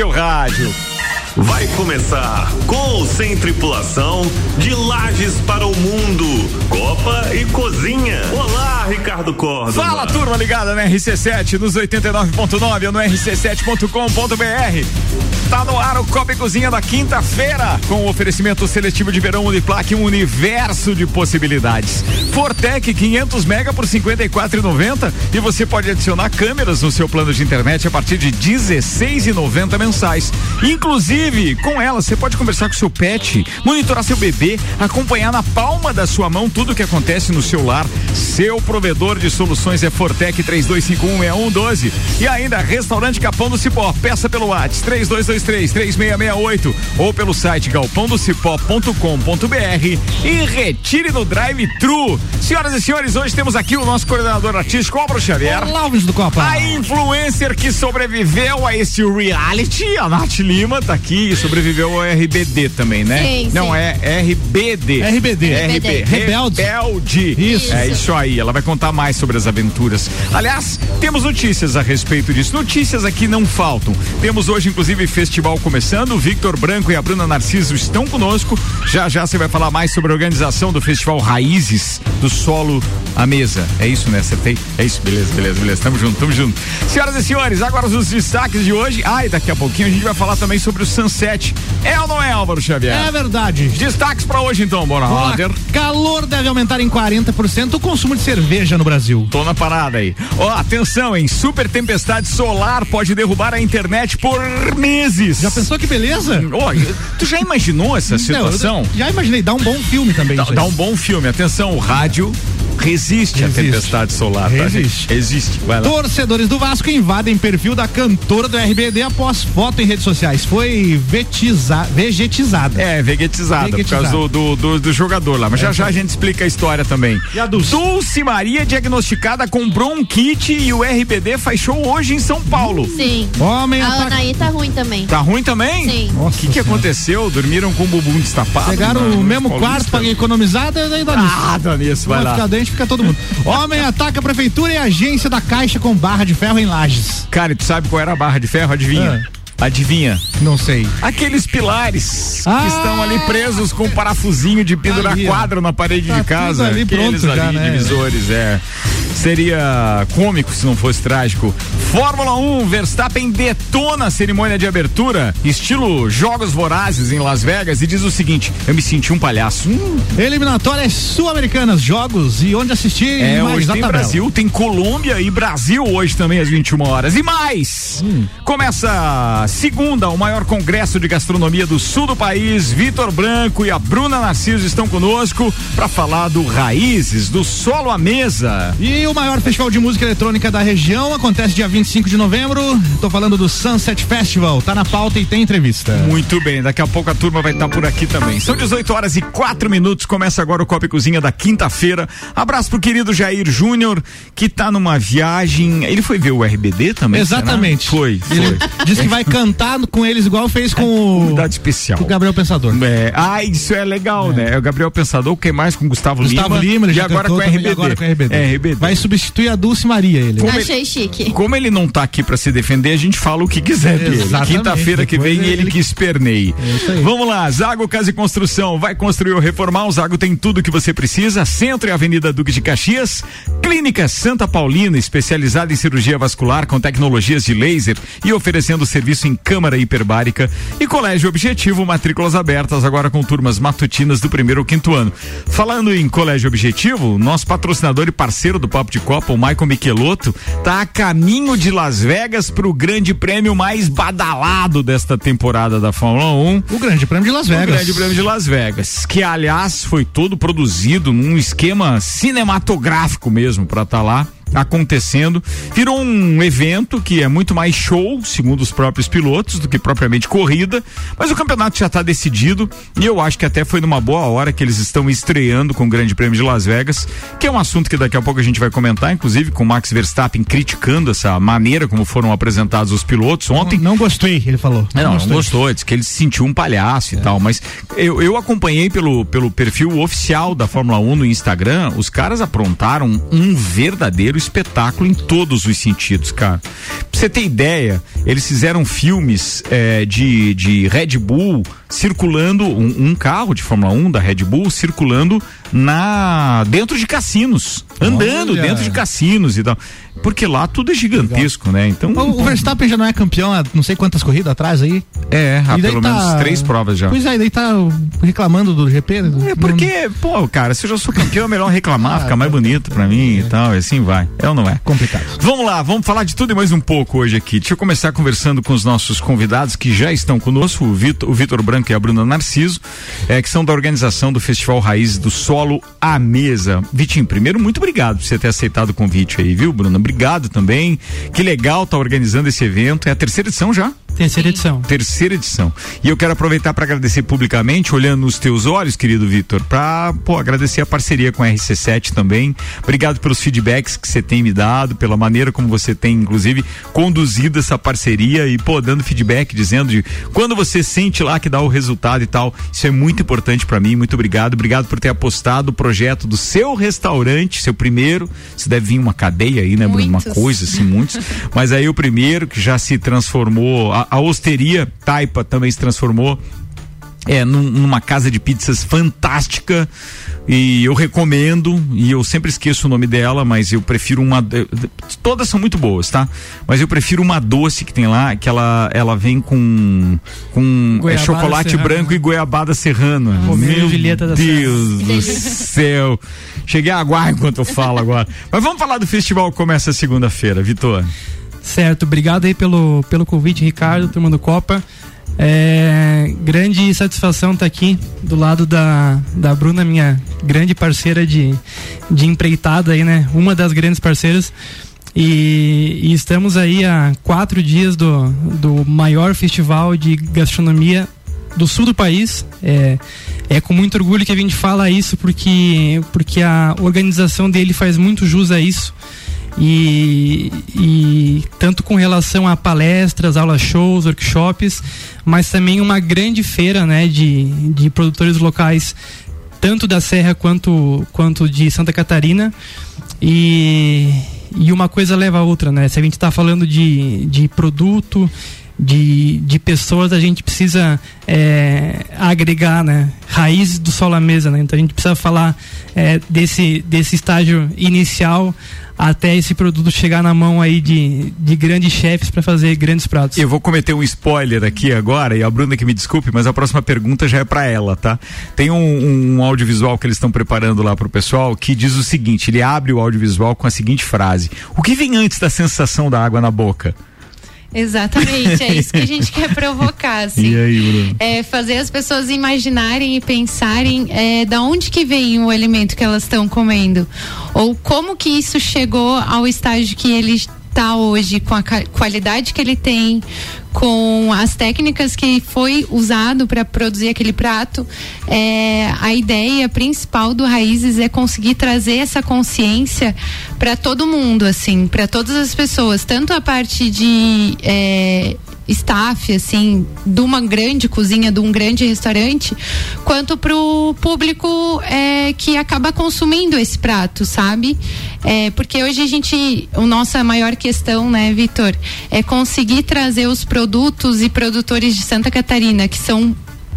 [0.00, 0.74] 1 no seu rádio.
[1.36, 4.22] Vai começar com sem tripulação
[4.58, 6.26] de Lages para o Mundo,
[6.68, 8.20] Copa e Cozinha.
[8.32, 9.72] Olá, Ricardo Córdoba.
[9.72, 15.30] Fala, turma ligada na RC7 nos 89.9 ou no rc7.com.br.
[15.50, 19.44] Tá no ar o Copa e Cozinha da quinta-feira, com o oferecimento seletivo de verão
[19.44, 22.04] Uniplaque, um universo de possibilidades.
[22.32, 27.88] Fortec 500 mega por 54,90 e você pode adicionar câmeras no seu plano de internet
[27.88, 30.32] a partir de 16,90 mensais.
[30.62, 35.92] Inclusive, com ela você pode conversar com seu pet, monitorar seu bebê, acompanhar na palma
[35.92, 37.86] da sua mão tudo o que acontece no seu lar.
[38.14, 43.92] Seu provedor de soluções é Fortec 32516112 e ainda Restaurante Capão do Cipó.
[44.00, 52.20] Peça pelo WhatsApp 3222 3668 ou pelo site galpãodocipó.com.br e retire no drive-thru.
[52.40, 55.66] Senhoras e senhores, hoje temos aqui o nosso coordenador artístico, Álvaro Xavier.
[55.66, 56.42] Olá, do Copa.
[56.42, 62.02] A influencer que sobreviveu a esse reality, a Nath Lima, tá aqui e sobreviveu ao
[62.02, 63.18] RBD também, né?
[63.22, 63.76] Sim, Não, sim.
[63.76, 65.02] é RBD.
[65.02, 65.54] RBD.
[65.54, 66.62] RB, Rebelde.
[66.62, 67.36] Rebelde.
[67.38, 67.74] Isso.
[67.74, 70.08] É isso aí, ela vai contar mais sobre as aventuras.
[70.32, 72.54] Aliás, temos notícias a respeito disso.
[72.54, 73.94] Notícias aqui não faltam.
[74.22, 76.12] Temos hoje, inclusive, festival começando.
[76.12, 78.58] O Victor Branco e a Bruna Narciso estão conosco.
[78.86, 82.82] Já já você vai falar mais sobre a organização do Festival Raízes do Solo
[83.14, 83.66] à Mesa.
[83.78, 84.20] É isso, né?
[84.20, 84.56] Acertei?
[84.78, 85.82] É isso, beleza, beleza, beleza.
[85.82, 86.58] Tamo junto, tamo junto.
[86.88, 89.02] Senhoras e senhores, agora os destaques de hoje.
[89.04, 91.54] Ah, e daqui a pouquinho a gente vai falar também sobre o Sunset.
[91.84, 92.94] É ou não é, Álvaro Xavier?
[92.94, 93.68] É verdade.
[93.68, 95.50] Destaques pra hoje então, bora roder.
[95.72, 99.26] calor deve aumentar em 40% o consumo de cerveja no Brasil.
[99.30, 100.14] Tô na parada aí.
[100.38, 101.26] Ó, atenção, hein?
[101.26, 104.40] Super tempestade solar pode derrubar a internet por
[104.76, 105.40] meses.
[105.40, 106.40] Já pensou que beleza?
[106.52, 106.72] Ó,
[107.18, 108.82] tu já imaginou essa situação?
[108.82, 110.36] Não, já imaginei, dá um bom filme também.
[110.36, 111.26] Dá, dá um bom filme.
[111.26, 112.32] Atenção, o rádio
[112.80, 113.62] resiste, à Resiste.
[113.70, 114.50] tempestade solar.
[114.50, 115.00] tá, Resiste.
[115.02, 115.12] gente?
[115.12, 115.60] Existe.
[115.66, 115.88] Vai lá.
[115.88, 120.44] Torcedores do Vasco invadem perfil da cantora do RBD após foto em redes sociais.
[120.44, 122.80] Foi vetiza, vegetizada.
[122.80, 124.02] É, vegetizada, por Vegetizada.
[124.08, 125.48] causa do, do, do- do jogador lá.
[125.50, 127.20] Mas já já a gente explica a história também.
[127.34, 127.70] E a Dulce?
[127.70, 132.86] Dulce Maria, diagnosticada com bronquite e o RBD faz show hoje em São Paulo.
[132.96, 133.28] Sim.
[133.38, 134.06] Homem A ataca.
[134.06, 135.06] Anaí tá ruim também.
[135.06, 135.84] Tá ruim também?
[135.88, 136.10] Sim.
[136.16, 137.30] O que, que aconteceu?
[137.30, 138.70] Dormiram com o bumbum destapado?
[138.70, 141.34] Pegaram o mesmo quarto, paguei economizada e daí dá nisso.
[141.36, 142.32] Ah, dá nisso, vai lá.
[142.34, 143.16] ficar fica todo mundo.
[143.44, 147.26] Homem ataca a prefeitura e a agência da Caixa com barra de ferro em Lages.
[147.30, 148.72] Cara, e tu sabe qual era a barra de ferro?
[148.72, 149.22] Adivinha?
[149.60, 150.18] Adivinha?
[150.40, 150.86] Não sei.
[151.02, 152.60] Aqueles pilares Ah!
[152.62, 156.24] que estão ali presos com um parafusinho de pendurar Ali, quadro na parede Tá de
[156.24, 156.66] casa.
[156.66, 157.70] ali Aqueles pronto já, ali, né?
[157.70, 158.58] divisores, é.
[159.14, 161.54] Seria cômico se não fosse trágico.
[161.92, 167.86] Fórmula 1, Verstappen detona a cerimônia de abertura, estilo Jogos Vorazes em Las Vegas, e
[167.86, 169.68] diz o seguinte: Eu me senti um palhaço.
[169.68, 173.92] Hum, Eliminatórias sul-americanas, jogos e onde assistir É, mais hoje tem tabela.
[173.92, 177.14] Brasil, tem Colômbia e Brasil hoje também às 21 horas.
[177.14, 178.02] E mais!
[178.02, 178.24] Hum.
[178.44, 182.70] Começa a segunda, o maior congresso de gastronomia do sul do país.
[182.72, 187.98] Vitor Branco e a Bruna Narciso estão conosco para falar do Raízes, do Solo à
[187.98, 188.74] Mesa.
[188.78, 192.62] E o maior festival de música eletrônica da região acontece dia 25 de novembro.
[193.00, 194.62] Tô falando do Sunset Festival.
[194.62, 195.92] Tá na pauta e tem entrevista.
[196.08, 198.38] Muito bem, daqui a pouco a turma vai estar por aqui também.
[198.38, 200.06] São 18 horas e 4 minutos.
[200.06, 202.08] Começa agora o Copa e Cozinha da quinta-feira.
[202.36, 204.02] Abraço pro querido Jair Júnior,
[204.34, 205.84] que tá numa viagem.
[205.84, 207.24] Ele foi ver o RBD também?
[207.24, 207.40] será?
[207.40, 207.88] Exatamente.
[207.88, 208.36] Foi, foi.
[208.36, 209.39] Ele disse que vai cantar
[209.90, 211.98] com eles igual fez com o, Convidado especial.
[211.98, 212.74] com o Gabriel Pensador.
[212.82, 214.50] É, ah, isso é legal, né?
[214.54, 217.50] É o Gabriel Pensador, quem mais com Gustavo, Gustavo Lima, ele e agora com, também,
[217.56, 217.68] RBD.
[217.70, 218.34] agora com RBD.
[218.34, 218.74] É, RBD.
[218.76, 220.40] Vai substituir a Dulce Maria, ele.
[220.40, 221.30] Como Achei chique.
[221.32, 224.24] Como ele não tá aqui pra se defender, a gente fala o que quiser dele.
[224.46, 226.54] Quinta-feira que vem ele, ele- que esperneie.
[226.88, 227.00] É.
[227.02, 228.78] Vamos lá, Zago Casa e Construção.
[228.78, 229.86] Vai construir ou reformar?
[229.86, 231.44] O Zago tem tudo que você precisa.
[231.44, 233.22] Centro e Avenida Duque de Caxias.
[233.62, 239.29] Clínica Santa Paulina, especializada em cirurgia vascular com tecnologias de laser e oferecendo serviço em
[239.36, 240.50] câmara hiperbárica.
[240.78, 245.12] E Colégio Objetivo, matrículas abertas agora com turmas matutinas do primeiro ao quinto ano.
[245.46, 250.34] Falando em Colégio Objetivo, nosso patrocinador e parceiro do Papo de Copa, o Michael Michelotto,
[250.64, 255.92] tá a caminho de Las Vegas para o grande prêmio mais badalado desta temporada da
[255.92, 256.62] Fórmula 1.
[256.70, 257.66] O Grande Prêmio de Las O Vegas.
[257.66, 263.82] Grande Prêmio de Las Vegas, que aliás foi todo produzido num esquema cinematográfico mesmo para
[263.82, 265.42] estar lá acontecendo.
[265.74, 270.28] Virou um evento que é muito mais show, segundo os próprios pilotos, do que propriamente
[270.28, 270.82] corrida,
[271.18, 272.68] mas o campeonato já está decidido
[273.00, 275.88] e eu acho que até foi numa boa hora que eles estão estreando com o
[275.88, 277.06] Grande Prêmio de Las Vegas,
[277.38, 279.66] que é um assunto que daqui a pouco a gente vai comentar, inclusive com o
[279.66, 283.78] Max Verstappen criticando essa maneira como foram apresentados os pilotos ontem.
[283.78, 284.86] Não gostei, ele falou.
[284.94, 285.32] É, Não, não gostei.
[285.34, 287.60] gostou, disse que ele se sentiu um palhaço e tal, mas
[287.96, 293.20] eu, eu acompanhei pelo, pelo perfil oficial da Fórmula 1 no Instagram, os caras aprontaram
[293.32, 296.60] um verdadeiro espetáculo em todos os sentidos, cara.
[297.10, 303.14] Pra você ter ideia, eles fizeram filmes é, de, de Red Bull circulando, um, um,
[303.14, 305.42] carro de Fórmula 1 da Red Bull circulando
[305.72, 308.62] na dentro de cassinos, andando Olha.
[308.62, 309.76] dentro de cassinos e tal.
[310.22, 311.82] Porque lá tudo é gigantesco, Legal.
[311.82, 311.88] né?
[311.88, 312.12] Então.
[312.12, 315.02] O, o, Verstappen já não é campeão há não sei quantas corridas atrás aí?
[315.30, 316.12] É, há pelo tá...
[316.12, 317.08] menos três provas já.
[317.08, 317.72] Pois é, daí tá
[318.22, 319.22] reclamando do GP.
[319.22, 319.50] Né?
[319.52, 320.12] É porque, não...
[320.14, 323.06] pô, cara, se eu já sou campeão, é melhor reclamar, ah, fica mais bonito pra
[323.06, 323.40] mim é.
[323.40, 324.28] e tal, e assim vai.
[324.38, 324.78] É ou não é?
[324.84, 325.24] Complicado.
[325.40, 327.58] Vamos lá, vamos falar de tudo e mais um pouco hoje aqui.
[327.58, 331.32] Deixa eu começar conversando com os nossos convidados que já estão conosco, o Vitor, o
[331.32, 332.80] Vitor Branco e a Bruna Narciso,
[333.28, 336.82] é, que são da organização do Festival Raiz do Solo à Mesa.
[336.90, 339.98] Vitinho, primeiro, muito obrigado por você ter aceitado o convite aí, viu, Bruna?
[339.98, 340.98] Obrigado também
[341.34, 343.06] que legal tá organizando esse evento.
[343.10, 343.92] É a terceira edição já?
[344.20, 344.82] Terceira edição.
[344.82, 345.72] Terceira edição.
[346.04, 350.82] E eu quero aproveitar para agradecer publicamente, olhando nos teus olhos, querido Vitor, para agradecer
[350.82, 352.54] a parceria com a RC7 também.
[352.82, 356.62] Obrigado pelos feedbacks que você tem me dado, pela maneira como você tem, inclusive,
[356.92, 361.62] conduzido essa parceria e, pô, dando feedback, dizendo de quando você sente lá que dá
[361.62, 362.54] o resultado e tal.
[362.70, 363.96] Isso é muito importante para mim.
[363.96, 364.52] Muito obrigado.
[364.52, 368.28] Obrigado por ter apostado o projeto do seu restaurante, seu primeiro.
[368.54, 370.06] Você deve vir uma cadeia aí, né, Bruno?
[370.06, 371.18] Uma coisa assim, muitos.
[371.54, 376.38] Mas aí o primeiro que já se transformou a, a Osteria Taipa também se transformou
[377.26, 379.88] é, num, numa casa de pizzas fantástica
[380.48, 384.44] e eu recomendo e eu sempre esqueço o nome dela, mas eu prefiro uma
[385.22, 386.28] todas são muito boas, tá?
[386.66, 390.18] Mas eu prefiro uma doce que tem lá, que ela ela vem com
[390.52, 391.88] com é, chocolate serrano.
[391.88, 393.38] branco e goiabada serrana.
[393.56, 393.88] Meu
[394.34, 396.18] Deus do céu.
[396.66, 398.26] Cheguei a aguar enquanto eu falo agora.
[398.50, 401.04] Mas vamos falar do festival que começa segunda-feira, Vitor.
[401.62, 404.82] Certo, obrigado aí pelo, pelo convite, Ricardo, turma do Copa.
[405.38, 411.54] É, grande satisfação estar tá aqui do lado da, da Bruna, minha grande parceira de,
[412.10, 413.28] de empreitada aí, né?
[413.32, 414.52] Uma das grandes parceiras.
[415.14, 421.08] E, e, estamos aí há quatro dias do, do maior festival de gastronomia
[421.56, 422.44] do sul do país.
[422.62, 422.98] É,
[423.48, 427.96] é com muito orgulho que a gente fala isso, porque, porque a organização dele faz
[427.96, 428.94] muito jus a isso.
[429.58, 434.82] E, e tanto com relação a palestras, aulas shows, workshops,
[435.24, 438.94] mas também uma grande feira né, de, de produtores locais,
[439.60, 442.52] tanto da Serra quanto, quanto de Santa Catarina.
[443.20, 444.10] E,
[444.56, 445.88] e uma coisa leva a outra, né?
[445.88, 448.30] Se a gente está falando de, de produto,
[448.82, 450.98] de, de pessoas, a gente precisa
[451.28, 453.10] é, agregar, né?
[453.28, 454.58] Raízes do sol à mesa, né?
[454.60, 455.54] Então a gente precisa falar
[455.94, 458.54] é, desse, desse estágio inicial
[458.96, 463.38] até esse produto chegar na mão aí de, de grandes chefes para fazer grandes pratos.
[463.38, 466.52] Eu vou cometer um spoiler aqui agora, e a Bruna que me desculpe, mas a
[466.52, 468.18] próxima pergunta já é para ela, tá?
[468.56, 472.50] Tem um, um audiovisual que eles estão preparando lá pro pessoal que diz o seguinte:
[472.50, 476.22] ele abre o audiovisual com a seguinte frase: O que vem antes da sensação da
[476.22, 476.94] água na boca?
[477.72, 480.52] Exatamente, é isso que a gente quer provocar, assim.
[480.52, 481.16] E aí, Bruno?
[481.18, 486.04] É fazer as pessoas imaginarem e pensarem é, da onde que vem o alimento que
[486.04, 487.06] elas estão comendo.
[487.54, 492.60] Ou como que isso chegou ao estágio que eles está hoje com a qualidade que
[492.60, 493.20] ele tem,
[493.72, 497.86] com as técnicas que foi usado para produzir aquele prato,
[498.26, 503.14] é, a ideia principal do Raízes é conseguir trazer essa consciência
[503.58, 508.36] para todo mundo, assim, para todas as pessoas, tanto a parte de é,
[508.70, 512.56] staff, assim, de uma grande cozinha, de um grande restaurante,
[513.04, 517.76] quanto para o público é, que acaba consumindo esse prato, sabe?
[518.24, 521.74] É, porque hoje a gente, a nossa maior questão, né, Vitor,
[522.10, 526.34] é conseguir trazer os produtos e produtores de Santa Catarina, que são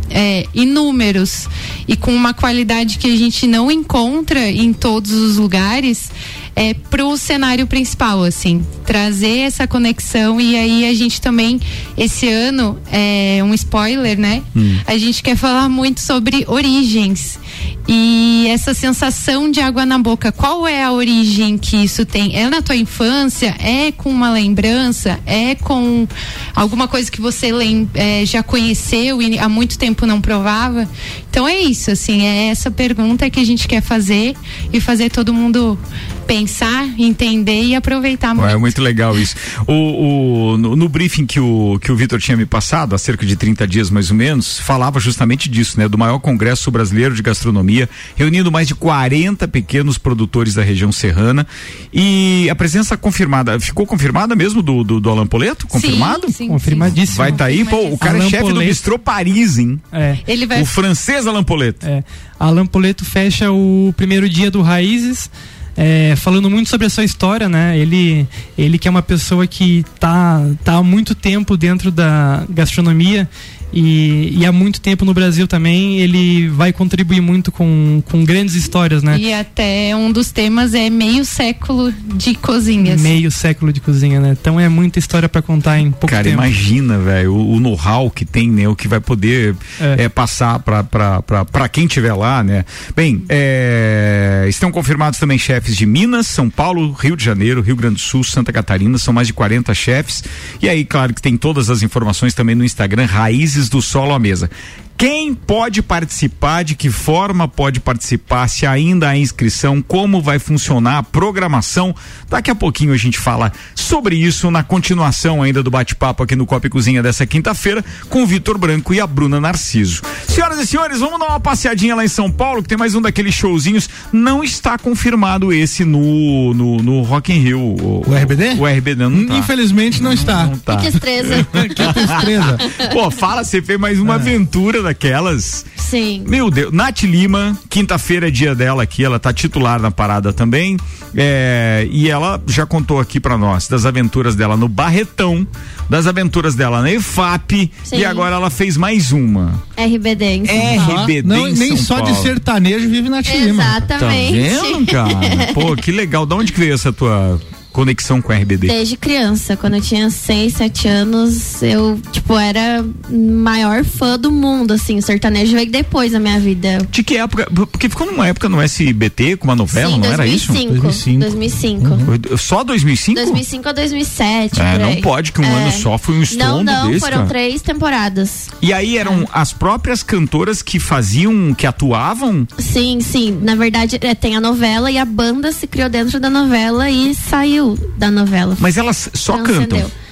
[0.10, 1.48] é, inúmeros
[1.88, 6.12] e com uma qualidade que a gente não encontra em todos os lugares
[6.56, 11.60] é, pro cenário principal, assim, trazer essa conexão e aí a gente também
[11.98, 14.44] esse ano é um spoiler, né?
[14.56, 14.78] Hum.
[14.86, 17.40] A gente quer falar muito sobre origens
[17.88, 20.32] e essa sensação de água na boca.
[20.32, 22.36] Qual é a origem que isso tem?
[22.36, 23.56] É na tua infância?
[23.60, 25.20] É com uma lembrança?
[25.26, 26.08] É com
[26.56, 27.50] alguma coisa que você
[27.94, 30.88] é, já conheceu e há muito tempo não provava?
[31.30, 34.36] Então é isso, assim, é essa pergunta que a gente quer fazer
[34.72, 35.78] e fazer todo mundo
[36.24, 38.50] pensar, entender e aproveitar muito.
[38.50, 39.36] É muito legal isso.
[39.68, 43.25] O, o no, no, briefing que o, que o Vitor tinha me passado, há cerca
[43.25, 45.88] de 30 dias mais ou menos, falava justamente disso, né?
[45.88, 51.46] Do maior congresso brasileiro de gastronomia, reunindo mais de 40 pequenos produtores da região serrana.
[51.94, 55.68] E a presença confirmada, ficou confirmada mesmo do, do, do Alan Poleto?
[55.68, 56.27] Confirmado?
[56.27, 57.18] Sim, sim, Confirmadíssimo.
[57.18, 58.60] Vai estar tá aí, pô, o cara é Alan é chefe Poleto.
[58.62, 59.82] do Bistrô Paris, hein?
[59.92, 60.18] É.
[60.27, 60.62] Ele vai...
[60.62, 61.86] O francês Alan Poleto.
[61.86, 62.03] É.
[62.39, 65.30] Alan Poleto fecha o primeiro dia do Raízes
[65.75, 67.77] é, falando muito sobre a sua história, né?
[67.77, 68.27] Ele,
[68.58, 73.27] ele que é uma pessoa que tá, tá há muito tempo dentro da gastronomia
[73.74, 78.53] e, e, há muito tempo no Brasil também ele vai contribuir muito com, com grandes
[78.53, 79.18] histórias, né?
[79.18, 83.01] E até um dos temas é meio século de cozinhas.
[83.01, 84.38] Meio século de cozinha, né?
[84.39, 86.38] Então é muita história para contar em pouco Cara, tempo.
[86.38, 88.68] Cara, imagina, velho, o, o know-how que tem, né?
[88.68, 90.03] O que vai poder é.
[90.03, 92.65] É, passar para quem tiver lá, né?
[92.96, 97.96] Bem, é, estão confirmados também chefes de Minas, São Paulo, Rio de Janeiro, Rio Grande
[97.96, 100.24] do Sul, Santa Catarina, são mais de 40 chefes.
[100.62, 104.20] E aí, claro que tem todas as informações também no Instagram, Raízes do solo à
[104.20, 104.50] mesa.
[104.98, 111.00] Quem pode participar, de que forma pode participar, se ainda há inscrição, como vai funcionar
[111.00, 111.94] a programação.
[112.30, 116.46] Daqui a pouquinho a gente fala sobre isso na continuação ainda do bate-papo aqui no
[116.46, 120.02] Copa e Cozinha dessa quinta-feira com o Vitor Branco e a Bruna Narciso.
[120.28, 123.02] Senhoras e senhores, vamos dar uma passeadinha lá em São Paulo, que tem mais um
[123.02, 123.90] daqueles showzinhos.
[124.12, 127.60] Não está confirmado esse no, no, no Rock in Rio.
[127.60, 128.56] O, o RBD?
[128.60, 129.38] O RBD não tá.
[129.38, 130.46] Infelizmente não, não está.
[130.46, 130.78] Não tá.
[130.78, 131.48] Que destreza.
[131.52, 132.58] que destreza.
[132.94, 134.16] Pô, fala, você fez mais uma é.
[134.18, 135.66] aventura daquelas.
[135.75, 136.24] Sim.
[136.28, 140.78] Meu Deus, Nath Lima, quinta-feira é dia dela aqui, ela tá titular na parada também.
[141.16, 145.48] É, e ela já contou aqui para nós das aventuras dela no Barretão,
[145.88, 147.98] das aventuras dela na EFAP Sim.
[147.98, 149.62] e agora ela fez mais uma.
[149.78, 152.12] RBD em São RBD Não, em nem São só Paulo.
[152.16, 153.63] de sertanejo vive Nath Lima.
[153.63, 154.56] Exatamente.
[154.56, 155.13] Tá vendo, cara?
[155.54, 156.25] Pô, que legal.
[156.25, 157.40] Da onde que veio essa tua
[157.74, 158.68] conexão com a RBD?
[158.68, 164.74] Desde criança, quando eu tinha 6, 7 anos, eu, tipo, era maior fã do mundo,
[164.74, 166.77] assim, o sertanejo veio depois da minha vida.
[166.89, 167.50] De que época?
[167.51, 170.53] Porque ficou numa época no SBT com uma novela, Sim, não 2005, era isso?
[170.53, 171.20] 2005.
[171.20, 171.88] 2005.
[171.88, 172.38] Uhum.
[172.38, 173.20] Só 2005?
[173.20, 174.62] 2005 a 2007.
[174.62, 175.48] É, não pode que um é.
[175.48, 177.30] ano só foi um estrondo Não, não, desse, foram cara.
[177.30, 178.50] três temporadas.
[178.62, 179.27] E aí eram é.
[179.34, 182.48] as próprias cantoras que faziam, que atuavam?
[182.60, 183.39] Sim, sim.
[183.42, 187.15] Na verdade, é, tem a novela e a banda se criou dentro da novela e
[187.15, 187.62] saiu
[187.98, 188.55] da novela.
[188.60, 189.79] Mas elas só Transcendeu.
[189.82, 190.03] cantam?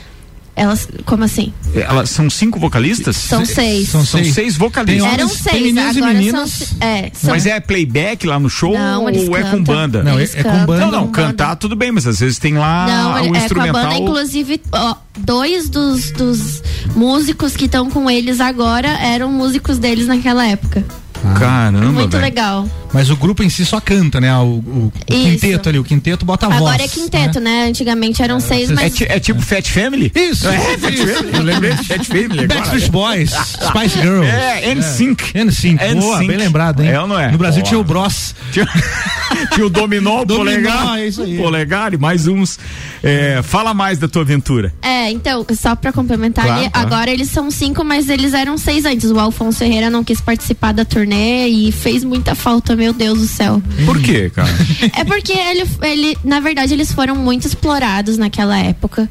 [0.54, 1.54] Elas, como assim?
[1.74, 3.16] Elas são cinco vocalistas?
[3.16, 3.88] São seis.
[3.88, 5.14] São, são seis, vocalistas.
[5.14, 6.50] Eram seis, agora meninas.
[6.52, 9.64] são, é, são Mas é playback lá no show Não, ou eles é com cantam.
[9.64, 10.04] banda?
[10.04, 10.66] Não, é, é com cantam.
[10.66, 10.86] banda.
[10.86, 13.38] Não, não, cantar tudo bem, mas às vezes tem lá Não, o é com a
[13.38, 13.74] instrumental.
[13.84, 16.62] banda, inclusive, ó, dois dos, dos
[16.96, 20.84] músicos que estão com eles agora eram músicos deles naquela época.
[21.38, 22.24] Caramba, Muito velho.
[22.24, 22.68] legal.
[22.94, 24.36] Mas o grupo em si só canta, né?
[24.38, 26.62] O, o- o quinteto ali, o quinteto bota a voz.
[26.62, 27.66] Agora é quinteto, né?
[27.68, 30.12] Antigamente eram seis, É, mas ti- é tipo Fat Family?
[30.14, 30.94] Isso, É, Fat.
[30.98, 31.38] Family.
[31.38, 32.48] Eu lembrei de Fat Family agora.
[32.48, 33.32] Backstreet Boys,
[33.70, 34.28] Spice Girls.
[34.30, 35.34] É, NSYNC.
[35.34, 35.78] N5.
[35.78, 36.28] Boa, NSYNC.
[36.28, 36.90] bem lembrado, hein?
[36.90, 37.32] É ou não é?
[37.32, 37.70] No Brasil Boa.
[37.70, 38.36] tinha o Bros.
[38.52, 38.68] Tinha,
[39.54, 41.00] tinha o dominó, o Dominó, polegar.
[41.00, 41.38] é isso aí.
[41.38, 42.60] Polegar e mais uns.
[43.04, 44.74] É, fala mais da tua aventura.
[44.82, 48.86] É, então, só pra complementar Claro, ali, agora eles são cinco, mas eles eram seis
[48.86, 49.10] antes.
[49.10, 53.28] O Alfonso Ferreira não quis participar da turnê e fez muita falta, meu Deus do
[53.28, 53.62] céu.
[53.86, 54.52] Por quê, cara?
[54.94, 59.10] É porque ele, ele, na verdade, eles foram muito explorados naquela época.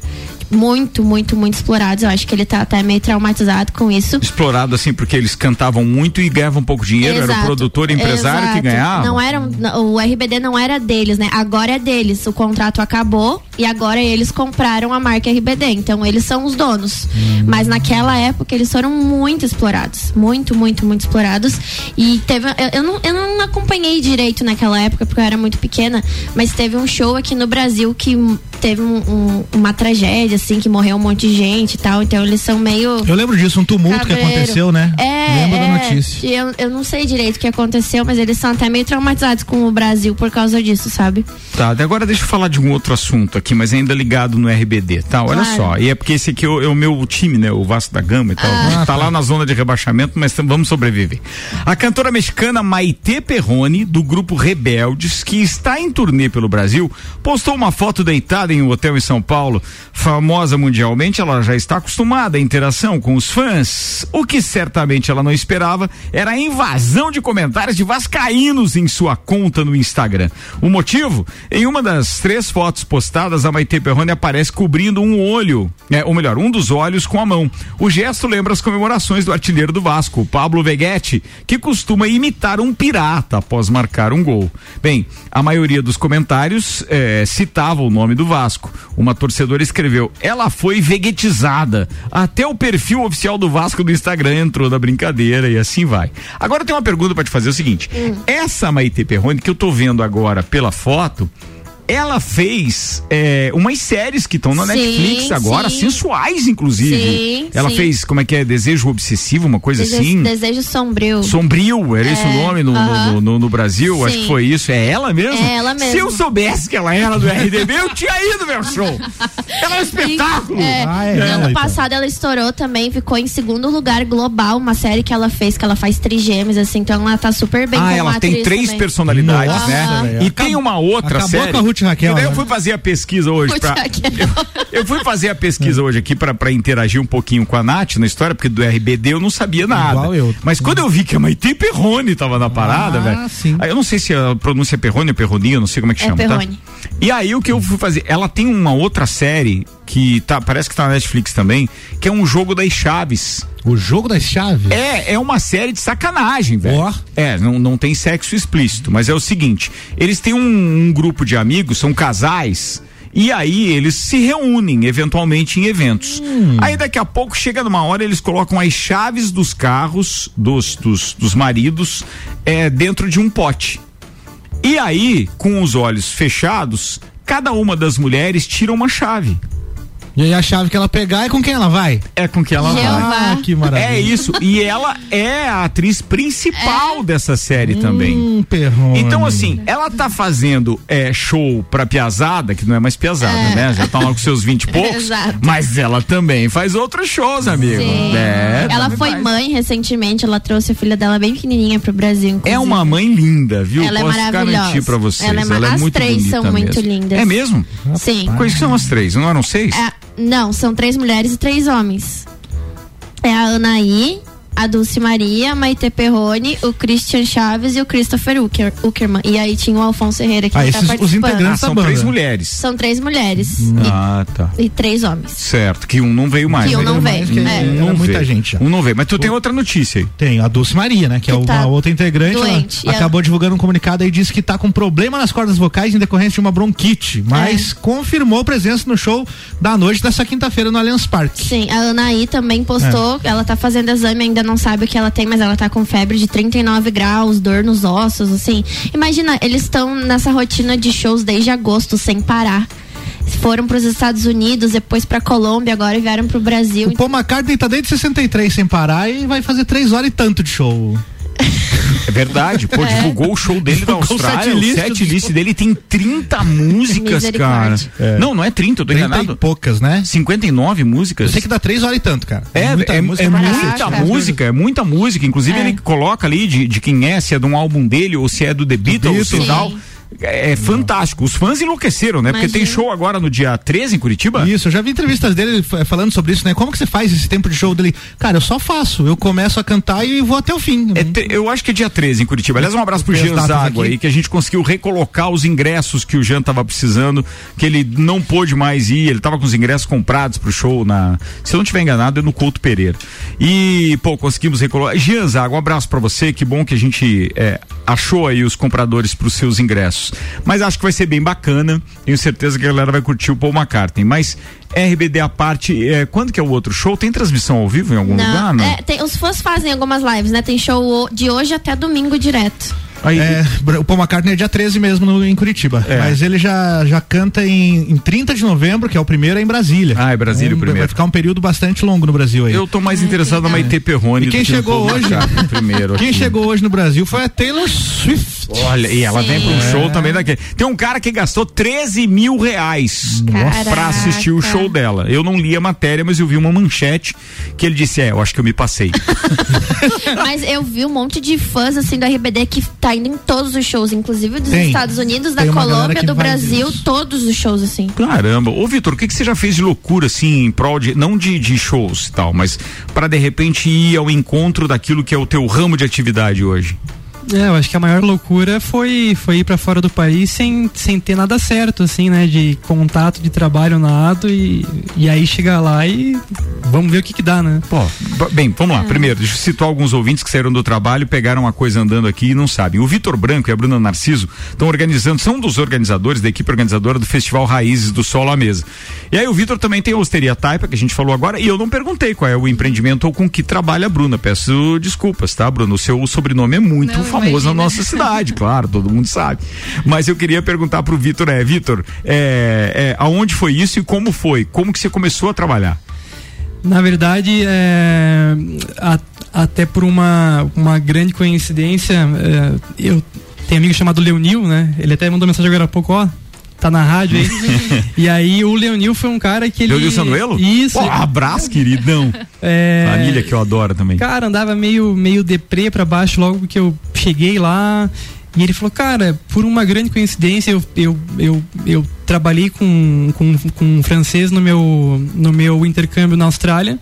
[0.51, 2.03] Muito, muito, muito explorados.
[2.03, 4.17] Eu acho que ele tá até meio traumatizado com isso.
[4.21, 7.93] Explorado assim, porque eles cantavam muito e ganhavam pouco dinheiro, era o Exato, produtor e
[7.93, 8.61] empresário que exato.
[8.63, 9.05] ganhava.
[9.05, 11.29] Não era, um- o RBD não era deles, né?
[11.31, 12.25] Agora é deles.
[12.27, 15.65] O contrato acabou e agora eles compraram a marca RBD.
[15.67, 17.05] Então eles são os donos.
[17.15, 17.43] Hum.
[17.47, 20.11] Mas naquela época eles foram muito explorados.
[20.15, 21.57] Muito, muito, muito explorados.
[21.97, 22.47] E teve.
[22.49, 26.03] Eu, eu não, eu não acompanhei direito naquela época porque eu era muito pequena.
[26.35, 28.15] Mas teve um show aqui no Brasil que
[28.61, 32.03] teve um- um- uma tragédia, assim, que morreu um monte de gente e tal.
[32.03, 33.03] Então eles são meio.
[33.07, 34.29] Eu lembro disso, um tumulto que Cabreiro.
[34.31, 34.93] aconteceu, né?
[34.97, 36.27] É, Lembro é, da notícia.
[36.27, 39.67] Eu, eu não sei direito o que aconteceu, mas eles são até meio traumatizados com
[39.67, 41.25] o Brasil por causa disso, sabe?
[41.57, 45.01] Tá, agora deixa eu falar de um outro assunto aqui, mas ainda ligado no RBD,
[45.03, 45.23] tá?
[45.23, 45.55] Olha Claro.
[45.55, 47.51] só, e é porque esse aqui é o, é o meu time, né?
[47.51, 48.51] O Vasco da Gama e tal.
[48.51, 48.85] Ah.
[48.85, 51.19] Tá lá na zona de rebaixamento, mas vamos sobreviver.
[51.65, 56.91] A cantora mexicana Maite Perrone, do grupo Rebeldes, que está em turnê pelo Brasil,
[57.23, 59.61] postou uma foto deitada em um hotel em São Paulo.
[59.93, 64.05] Famosa mundialmente, ela já está acostumada à interação com os fãs.
[64.11, 69.15] O que certamente ela não esperava era a invasão de comentários de vascaínos em sua
[69.15, 70.29] conta no Instagram.
[70.61, 71.25] O motivo?
[71.49, 76.13] Em uma das três fotos postadas, a Maite Perrone aparece cobrindo um olho, é, ou
[76.13, 77.49] melhor, um dos olhos com a mão.
[77.79, 82.73] O gesto lembra as comemorações do artilheiro do Vasco, Pablo Veguete, que costuma imitar um
[82.73, 84.51] pirata após marcar um gol.
[84.81, 88.40] Bem, a maioria dos comentários eh, citava o nome do Vasco.
[88.97, 91.87] Uma torcedora escreveu: ela foi veguetizada.
[92.11, 96.11] Até o perfil oficial do Vasco do Instagram entrou na brincadeira e assim vai.
[96.39, 97.89] Agora tem uma pergunta pra te fazer: é o seguinte,
[98.25, 101.29] essa Maite Perrone que eu tô vendo agora pela foto
[101.93, 105.79] ela fez é, umas séries que estão na Sim, Netflix agora, sim.
[105.81, 106.95] sensuais, inclusive.
[107.01, 107.75] Sim, ela sim.
[107.75, 108.45] fez, como é que é?
[108.45, 110.23] Desejo Obsessivo, uma coisa Desejo, assim.
[110.23, 111.23] desejo sombrio.
[111.23, 113.11] Sombrio, era esse o nome no, no- aham.
[113.13, 114.05] no, no- no Brasil?
[114.05, 114.71] Acho que foi isso.
[114.71, 115.33] É ela mesmo?
[115.43, 116.11] É ela Se eu mesmo.
[116.11, 118.81] soubesse que ela era do RDB, eu tinha ido meu show.
[119.61, 120.59] Ela é um espetáculo.
[120.61, 121.61] É, Ah, é no ela, ano então.
[121.61, 125.63] passado ela estourou também, ficou em segundo lugar global, uma série que ela fez, que
[125.65, 128.77] ela faz trigêmeos, assim, então ela tá super bem Ah, ela tem três também.
[128.79, 129.99] personalidades, Nossa, né?
[130.03, 130.23] velho.
[130.23, 131.51] E Acab- tem uma outra acabou série.
[131.51, 132.35] com a Ruth Raquel, E daí eu né?
[132.35, 133.53] fui fazer a pesquisa hoje.
[133.59, 134.11] Pra- Raquel.
[134.71, 137.97] Eu fui fazer a pesquisa hoje aqui pra pra interagir um pouquinho com a Nath
[137.97, 139.91] na história, porque do RBD eu não sabia nada.
[139.99, 140.35] Igual eu.
[140.43, 143.29] Mas quando eu vi que a Maite Perrone tava na parada, Ah, velho.
[143.29, 143.55] sim.
[143.59, 145.91] aí Eu não sei se a pronúncia é Perrone ou Perroninho, eu não sei como
[145.91, 146.47] é que É chama, Perrone.
[146.47, 146.89] tá?
[146.99, 148.03] E aí o que eu fui fazer?
[148.07, 151.67] Ela tem uma outra série que tá, parece que tá na Netflix também,
[151.99, 153.45] que é um jogo das chaves.
[153.65, 154.71] O jogo das chaves?
[154.71, 156.77] É, é uma série de sacanagem, velho.
[156.77, 156.93] Ó.
[157.13, 160.39] É, não, não tem sexo explícito, mas é o seguinte: eles têm um,
[160.87, 162.81] um grupo de amigos, são casais.
[163.13, 166.23] E aí eles se reúnem eventualmente em eventos.
[166.59, 171.13] Aí daqui a pouco chega numa hora eles colocam as chaves dos carros dos, dos,
[171.19, 172.05] dos maridos
[172.45, 173.81] é, dentro de um pote.
[174.63, 179.37] E aí, com os olhos fechados, cada uma das mulheres tira uma chave.
[180.15, 181.99] E aí a chave que ela pegar é com quem ela vai?
[182.15, 182.81] É com que ela vai.
[182.83, 183.31] Jeová.
[183.31, 183.89] Ah, que maravilha.
[183.93, 184.31] É isso.
[184.41, 188.15] E ela é a atriz principal dessa série também.
[188.17, 188.99] Hum, perrone.
[188.99, 193.73] Então, assim, ela tá fazendo é, show pra piazada, que não é mais piazada, né?
[193.77, 194.95] Já tá lá com seus 20 e poucos.
[195.05, 195.39] Exato.
[195.41, 197.81] Mas ela também faz outros shows, amigo.
[197.81, 198.15] Sim.
[198.15, 199.23] É, ela também foi faz.
[199.23, 202.53] mãe recentemente, ela trouxe a filha dela bem pequenininha pro Brasil, inclusive.
[202.55, 203.83] É uma mãe linda, viu?
[203.83, 204.51] Ela é Posso maravilhosa.
[204.57, 205.29] garantir pra vocês.
[205.29, 206.81] Ela é ma- as muito três são muito mesmo.
[206.91, 207.19] lindas.
[207.19, 207.65] É mesmo?
[207.95, 208.29] Sim.
[208.37, 209.15] Quais que são as três?
[209.15, 209.73] Não eram seis?
[209.75, 212.25] É, não, são três mulheres e três homens.
[213.23, 214.21] É a Anaí,
[214.55, 219.21] a Dulce Maria, a Maite Perrone, o Christian Chaves e o Christopher Ucker, Uckerman.
[219.25, 221.25] E aí tinha o Alfonso Herrera que Ah, tá esses- os participando.
[221.25, 222.11] Ah, integrantes são da três banda.
[222.11, 222.47] mulheres.
[222.49, 224.49] São três mulheres Ah, tá.
[224.57, 225.31] e, e três homens.
[225.31, 226.69] Certo, que um não veio mais.
[226.69, 227.25] Que um não veio.
[227.27, 227.63] mais É.
[227.63, 228.25] Não muita veio.
[228.25, 228.59] gente já.
[228.59, 228.95] Um não veio.
[228.95, 230.07] Mas tu tem outra notícia aí.
[230.17, 231.19] Tem a Dulce Maria, né?
[231.19, 232.35] Que, é Que tá uma outra integrante.
[232.35, 232.81] ela doente.
[232.85, 235.95] E ela- acabou divulgando um comunicado e disse que tá com problema nas cordas vocais
[235.95, 237.23] em decorrência de uma bronquite.
[237.27, 239.25] Mas confirmou presença no show
[239.59, 241.43] da noite dessa quinta-feira no Allianz Parque.
[241.47, 243.27] Sim, a Anaí também postou, É.
[243.29, 245.85] ela tá fazendo exame, ainda não sabe o que ela tem, mas ela tá com
[245.85, 248.63] febre de 39 graus, dor nos ossos, assim.
[248.93, 252.67] Imagina, eles estão nessa rotina de shows desde agosto, sem parar.
[253.41, 256.89] Foram pros Estados Unidos, depois pra Colômbia, agora vieram pro Brasil.
[256.89, 260.43] O Paul McCartney tá desde 63 sem parar e vai fazer três horas e tanto
[260.43, 260.97] de show.
[262.07, 262.67] É verdade.
[262.67, 264.55] Pô, divulgou o show dele da o Austrália.
[264.55, 267.69] O set list dele tem 30 músicas, cara.
[267.71, 268.17] Misericórdia.
[268.19, 269.35] Não, não é 30, eu tô 30 e enganado.
[269.37, 270.01] poucas, né?
[270.05, 271.31] 59 Eu músicas.
[271.31, 272.43] sei que dá três horas e tanto, cara.
[272.53, 274.01] É, é, é muita, pra muita cacete.
[274.05, 275.25] música, é muita música.
[275.25, 275.61] Inclusive, É.
[275.67, 278.45] ele coloca ali de, de quem é, se é de um álbum dele ou se
[278.45, 279.43] é do The Beatles Beatles.
[279.43, 279.69] e tal.
[279.69, 279.77] Sim.
[280.19, 281.23] É, é fantástico.
[281.23, 282.31] Os fãs enlouqueceram, né?
[282.31, 282.75] Porque tem Imagina.
[282.75, 284.47] show agora no dia 13 em Curitiba.
[284.47, 286.53] Isso, eu já vi entrevistas dele falando sobre isso, né?
[286.53, 287.93] Como que você faz esse tempo de show dele?
[288.19, 289.07] Cara, eu só faço.
[289.07, 290.91] Eu começo a cantar e vou até o fim.
[290.95, 292.59] É te- eu acho que é dia 13 em Curitiba.
[292.59, 296.17] Aliás, um abraço pro Jean Zago aí, que a gente conseguiu recolocar os ingressos que
[296.17, 297.25] o Jean tava precisando,
[297.57, 301.17] que ele não pôde mais ir, ele tava com os ingressos comprados pro show na.
[301.43, 302.97] Se eu não tiver enganado, é no Couto Pereira.
[303.39, 304.97] E, pô, conseguimos recolocar.
[304.97, 308.55] Jean Zago, um abraço pra você, que bom que a gente é, achou aí os
[308.55, 310.11] compradores pros seus ingressos.
[310.45, 313.35] Mas acho que vai ser bem bacana, tenho certeza que a galera vai curtir o
[313.35, 314.03] Paul McCartney.
[314.05, 314.37] Mas
[314.75, 316.95] RBD à parte, é, quando que é o outro show?
[316.95, 318.53] Tem transmissão ao vivo em algum lugar?
[318.53, 318.63] Não.
[318.63, 320.41] é, tem- os fãs fazem algumas lives, né?
[320.41, 322.75] Tem show de hoje até domingo direto.
[323.03, 323.43] Aí, É,
[323.79, 325.83] o Paul McCartney é dia 13 mesmo no- em Curitiba.
[325.89, 325.97] É.
[325.97, 329.41] Mas ele já, já canta em, em 30 de novembro, que é o primeiro, é
[329.41, 329.95] em Brasília.
[329.97, 330.79] Ah, é Brasília o Então, primeiro.
[330.79, 332.53] Vai ficar um período bastante longo no Brasil aí.
[332.53, 335.07] Eu tô mais interessado na Maite Perrone E quem chegou hoje?
[335.49, 335.95] Primeiro.
[335.95, 336.17] Quem aqui.
[336.17, 338.49] chegou hoje no Brasil foi a Taylor Swift.
[338.65, 339.27] Olha, e ela Sim.
[339.29, 340.37] vem pra um show também daquele.
[340.57, 343.69] Tem um cara que gastou 13 mil reais Caraca.
[343.69, 345.05] pra assistir o show dela.
[345.09, 347.15] Eu não li a matéria, mas eu vi uma manchete
[347.57, 348.91] que ele disse: É, eu acho que eu me passei.
[350.17, 353.55] Mas eu vi um monte de fãs assim do RBD que tá indo em todos
[353.55, 354.67] os shows, inclusive dos Tem.
[354.67, 356.83] Estados Unidos, da Colômbia, do Brasil, disso.
[356.83, 357.87] todos os shows assim.
[357.87, 358.51] Caramba.
[358.51, 360.95] Ô, Vitor, o que, que você já fez de loucura, assim, em prol de.
[360.95, 362.57] Não de, de shows e tal, mas
[362.93, 366.77] pra de repente ir ao encontro daquilo que é o teu ramo de atividade hoje?
[367.33, 370.69] É, eu acho que a maior loucura foi, foi ir pra fora do país sem,
[370.73, 372.25] sem ter nada certo, assim, né?
[372.27, 374.65] De contato, de trabalho, nada, e,
[374.97, 376.17] e aí chegar lá e
[376.65, 377.61] vamos ver o que que dá, né?
[377.69, 377.79] Pô,
[378.31, 378.83] bem, vamos lá.
[378.83, 382.31] Primeiro, deixa eu citar alguns ouvintes que saíram do trabalho, pegaram a coisa andando aqui
[382.31, 382.79] e não sabem.
[382.79, 386.49] O Vitor Branco e a Bruna Narciso estão organizando, são um dos organizadores da equipe
[386.49, 388.63] organizadora do Festival Raízes do Sol à Mesa.
[389.11, 391.47] E aí o Vitor também tem a Osteria Taipa, que a gente falou agora, e
[391.47, 394.17] eu não perguntei qual é o empreendimento ou com que trabalha a Bruna.
[394.17, 395.73] Peço desculpas, tá, Bruna?
[395.73, 399.41] O seu sobrenome é muito famoso na nossa cidade, claro, todo mundo sabe.
[399.85, 404.11] Mas eu queria perguntar pro Vitor, é, Vitor, é, é, aonde foi isso e como
[404.11, 404.45] foi?
[404.45, 405.77] Como que você começou a trabalhar?
[406.63, 408.35] Na verdade, é,
[408.77, 408.99] a-
[409.33, 413.01] até por uma, uma grande coincidência, é, eu
[413.47, 414.73] tenho um amigo chamado Leonil, né?
[414.77, 416.07] Ele até mandou mensagem agora há pouco, ó.
[416.61, 417.83] Tá na rádio aí.
[417.97, 419.73] e aí o Leonil foi um cara que ele.
[419.73, 420.39] Leonil Sanuelo?
[420.39, 420.77] Isso.
[420.77, 422.13] Pô, abraço, queridão.
[422.39, 423.97] É, Família que eu adoro também.
[423.97, 427.89] Cara, andava meio, meio deprê pra baixo logo que eu cheguei lá.
[428.37, 433.37] E ele falou, cara, por uma grande coincidência, eu, eu, eu, eu trabalhei com, com,
[433.55, 436.79] com um francês no meu, no meu intercâmbio na Austrália.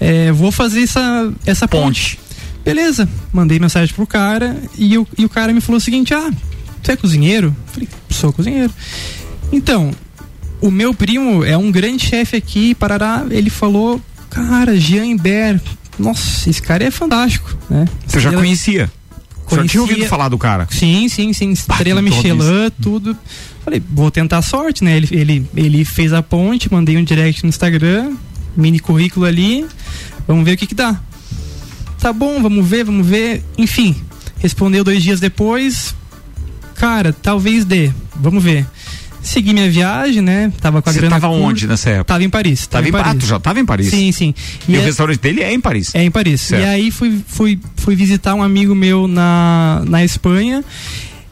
[0.00, 2.18] É, vou fazer essa, essa ponte.
[2.64, 6.30] Beleza, mandei mensagem pro cara e, o e o cara me falou o seguinte: Ah,
[6.82, 7.48] você é cozinheiro?
[7.48, 8.72] Eu Falei, sou cozinheiro.
[9.52, 9.90] Então,
[10.60, 13.24] o meu primo é um grande chefe aqui, Parará.
[13.30, 15.60] Ele falou, cara, Jean Iber,
[15.98, 17.84] nossa, esse cara é fantástico, né?
[18.06, 18.80] Você já Estrela- conhecia?
[19.50, 20.68] Já tinha Conhecia- ouvido falar do cara?
[20.70, 21.50] Sim, sim, sim.
[21.50, 22.38] Estrela Michelin,
[22.80, 23.16] tudo.
[23.64, 24.96] Falei, vou tentar a sorte, né?
[24.96, 28.12] Ele, ele, ele fez a ponte, mandei um direct no Instagram,
[28.56, 29.66] mini currículo ali.
[30.28, 31.00] Vamos ver o que que dá.
[31.98, 33.44] Tá bom, vamos ver, vamos ver.
[33.58, 33.96] Enfim,
[34.38, 35.96] respondeu dois dias depois.
[36.80, 37.90] Cara, talvez dê.
[38.16, 38.66] Vamos ver.
[39.22, 40.50] Segui minha viagem, né?
[40.62, 41.20] Tava com a Você grana.
[41.20, 41.46] tava curta.
[41.46, 42.04] onde nessa época?
[42.04, 42.66] Tava em Paris.
[42.66, 43.06] Tava em Paris.
[43.06, 43.90] Ah, tu já tava em Paris?
[43.90, 44.34] Sim, sim.
[44.66, 45.94] E, o é- restaurante dele é em Paris?
[45.94, 46.40] é em Paris.
[46.40, 46.62] Certo.
[46.62, 50.64] E aí fui, fui, fui visitar um amigo meu na, na Espanha.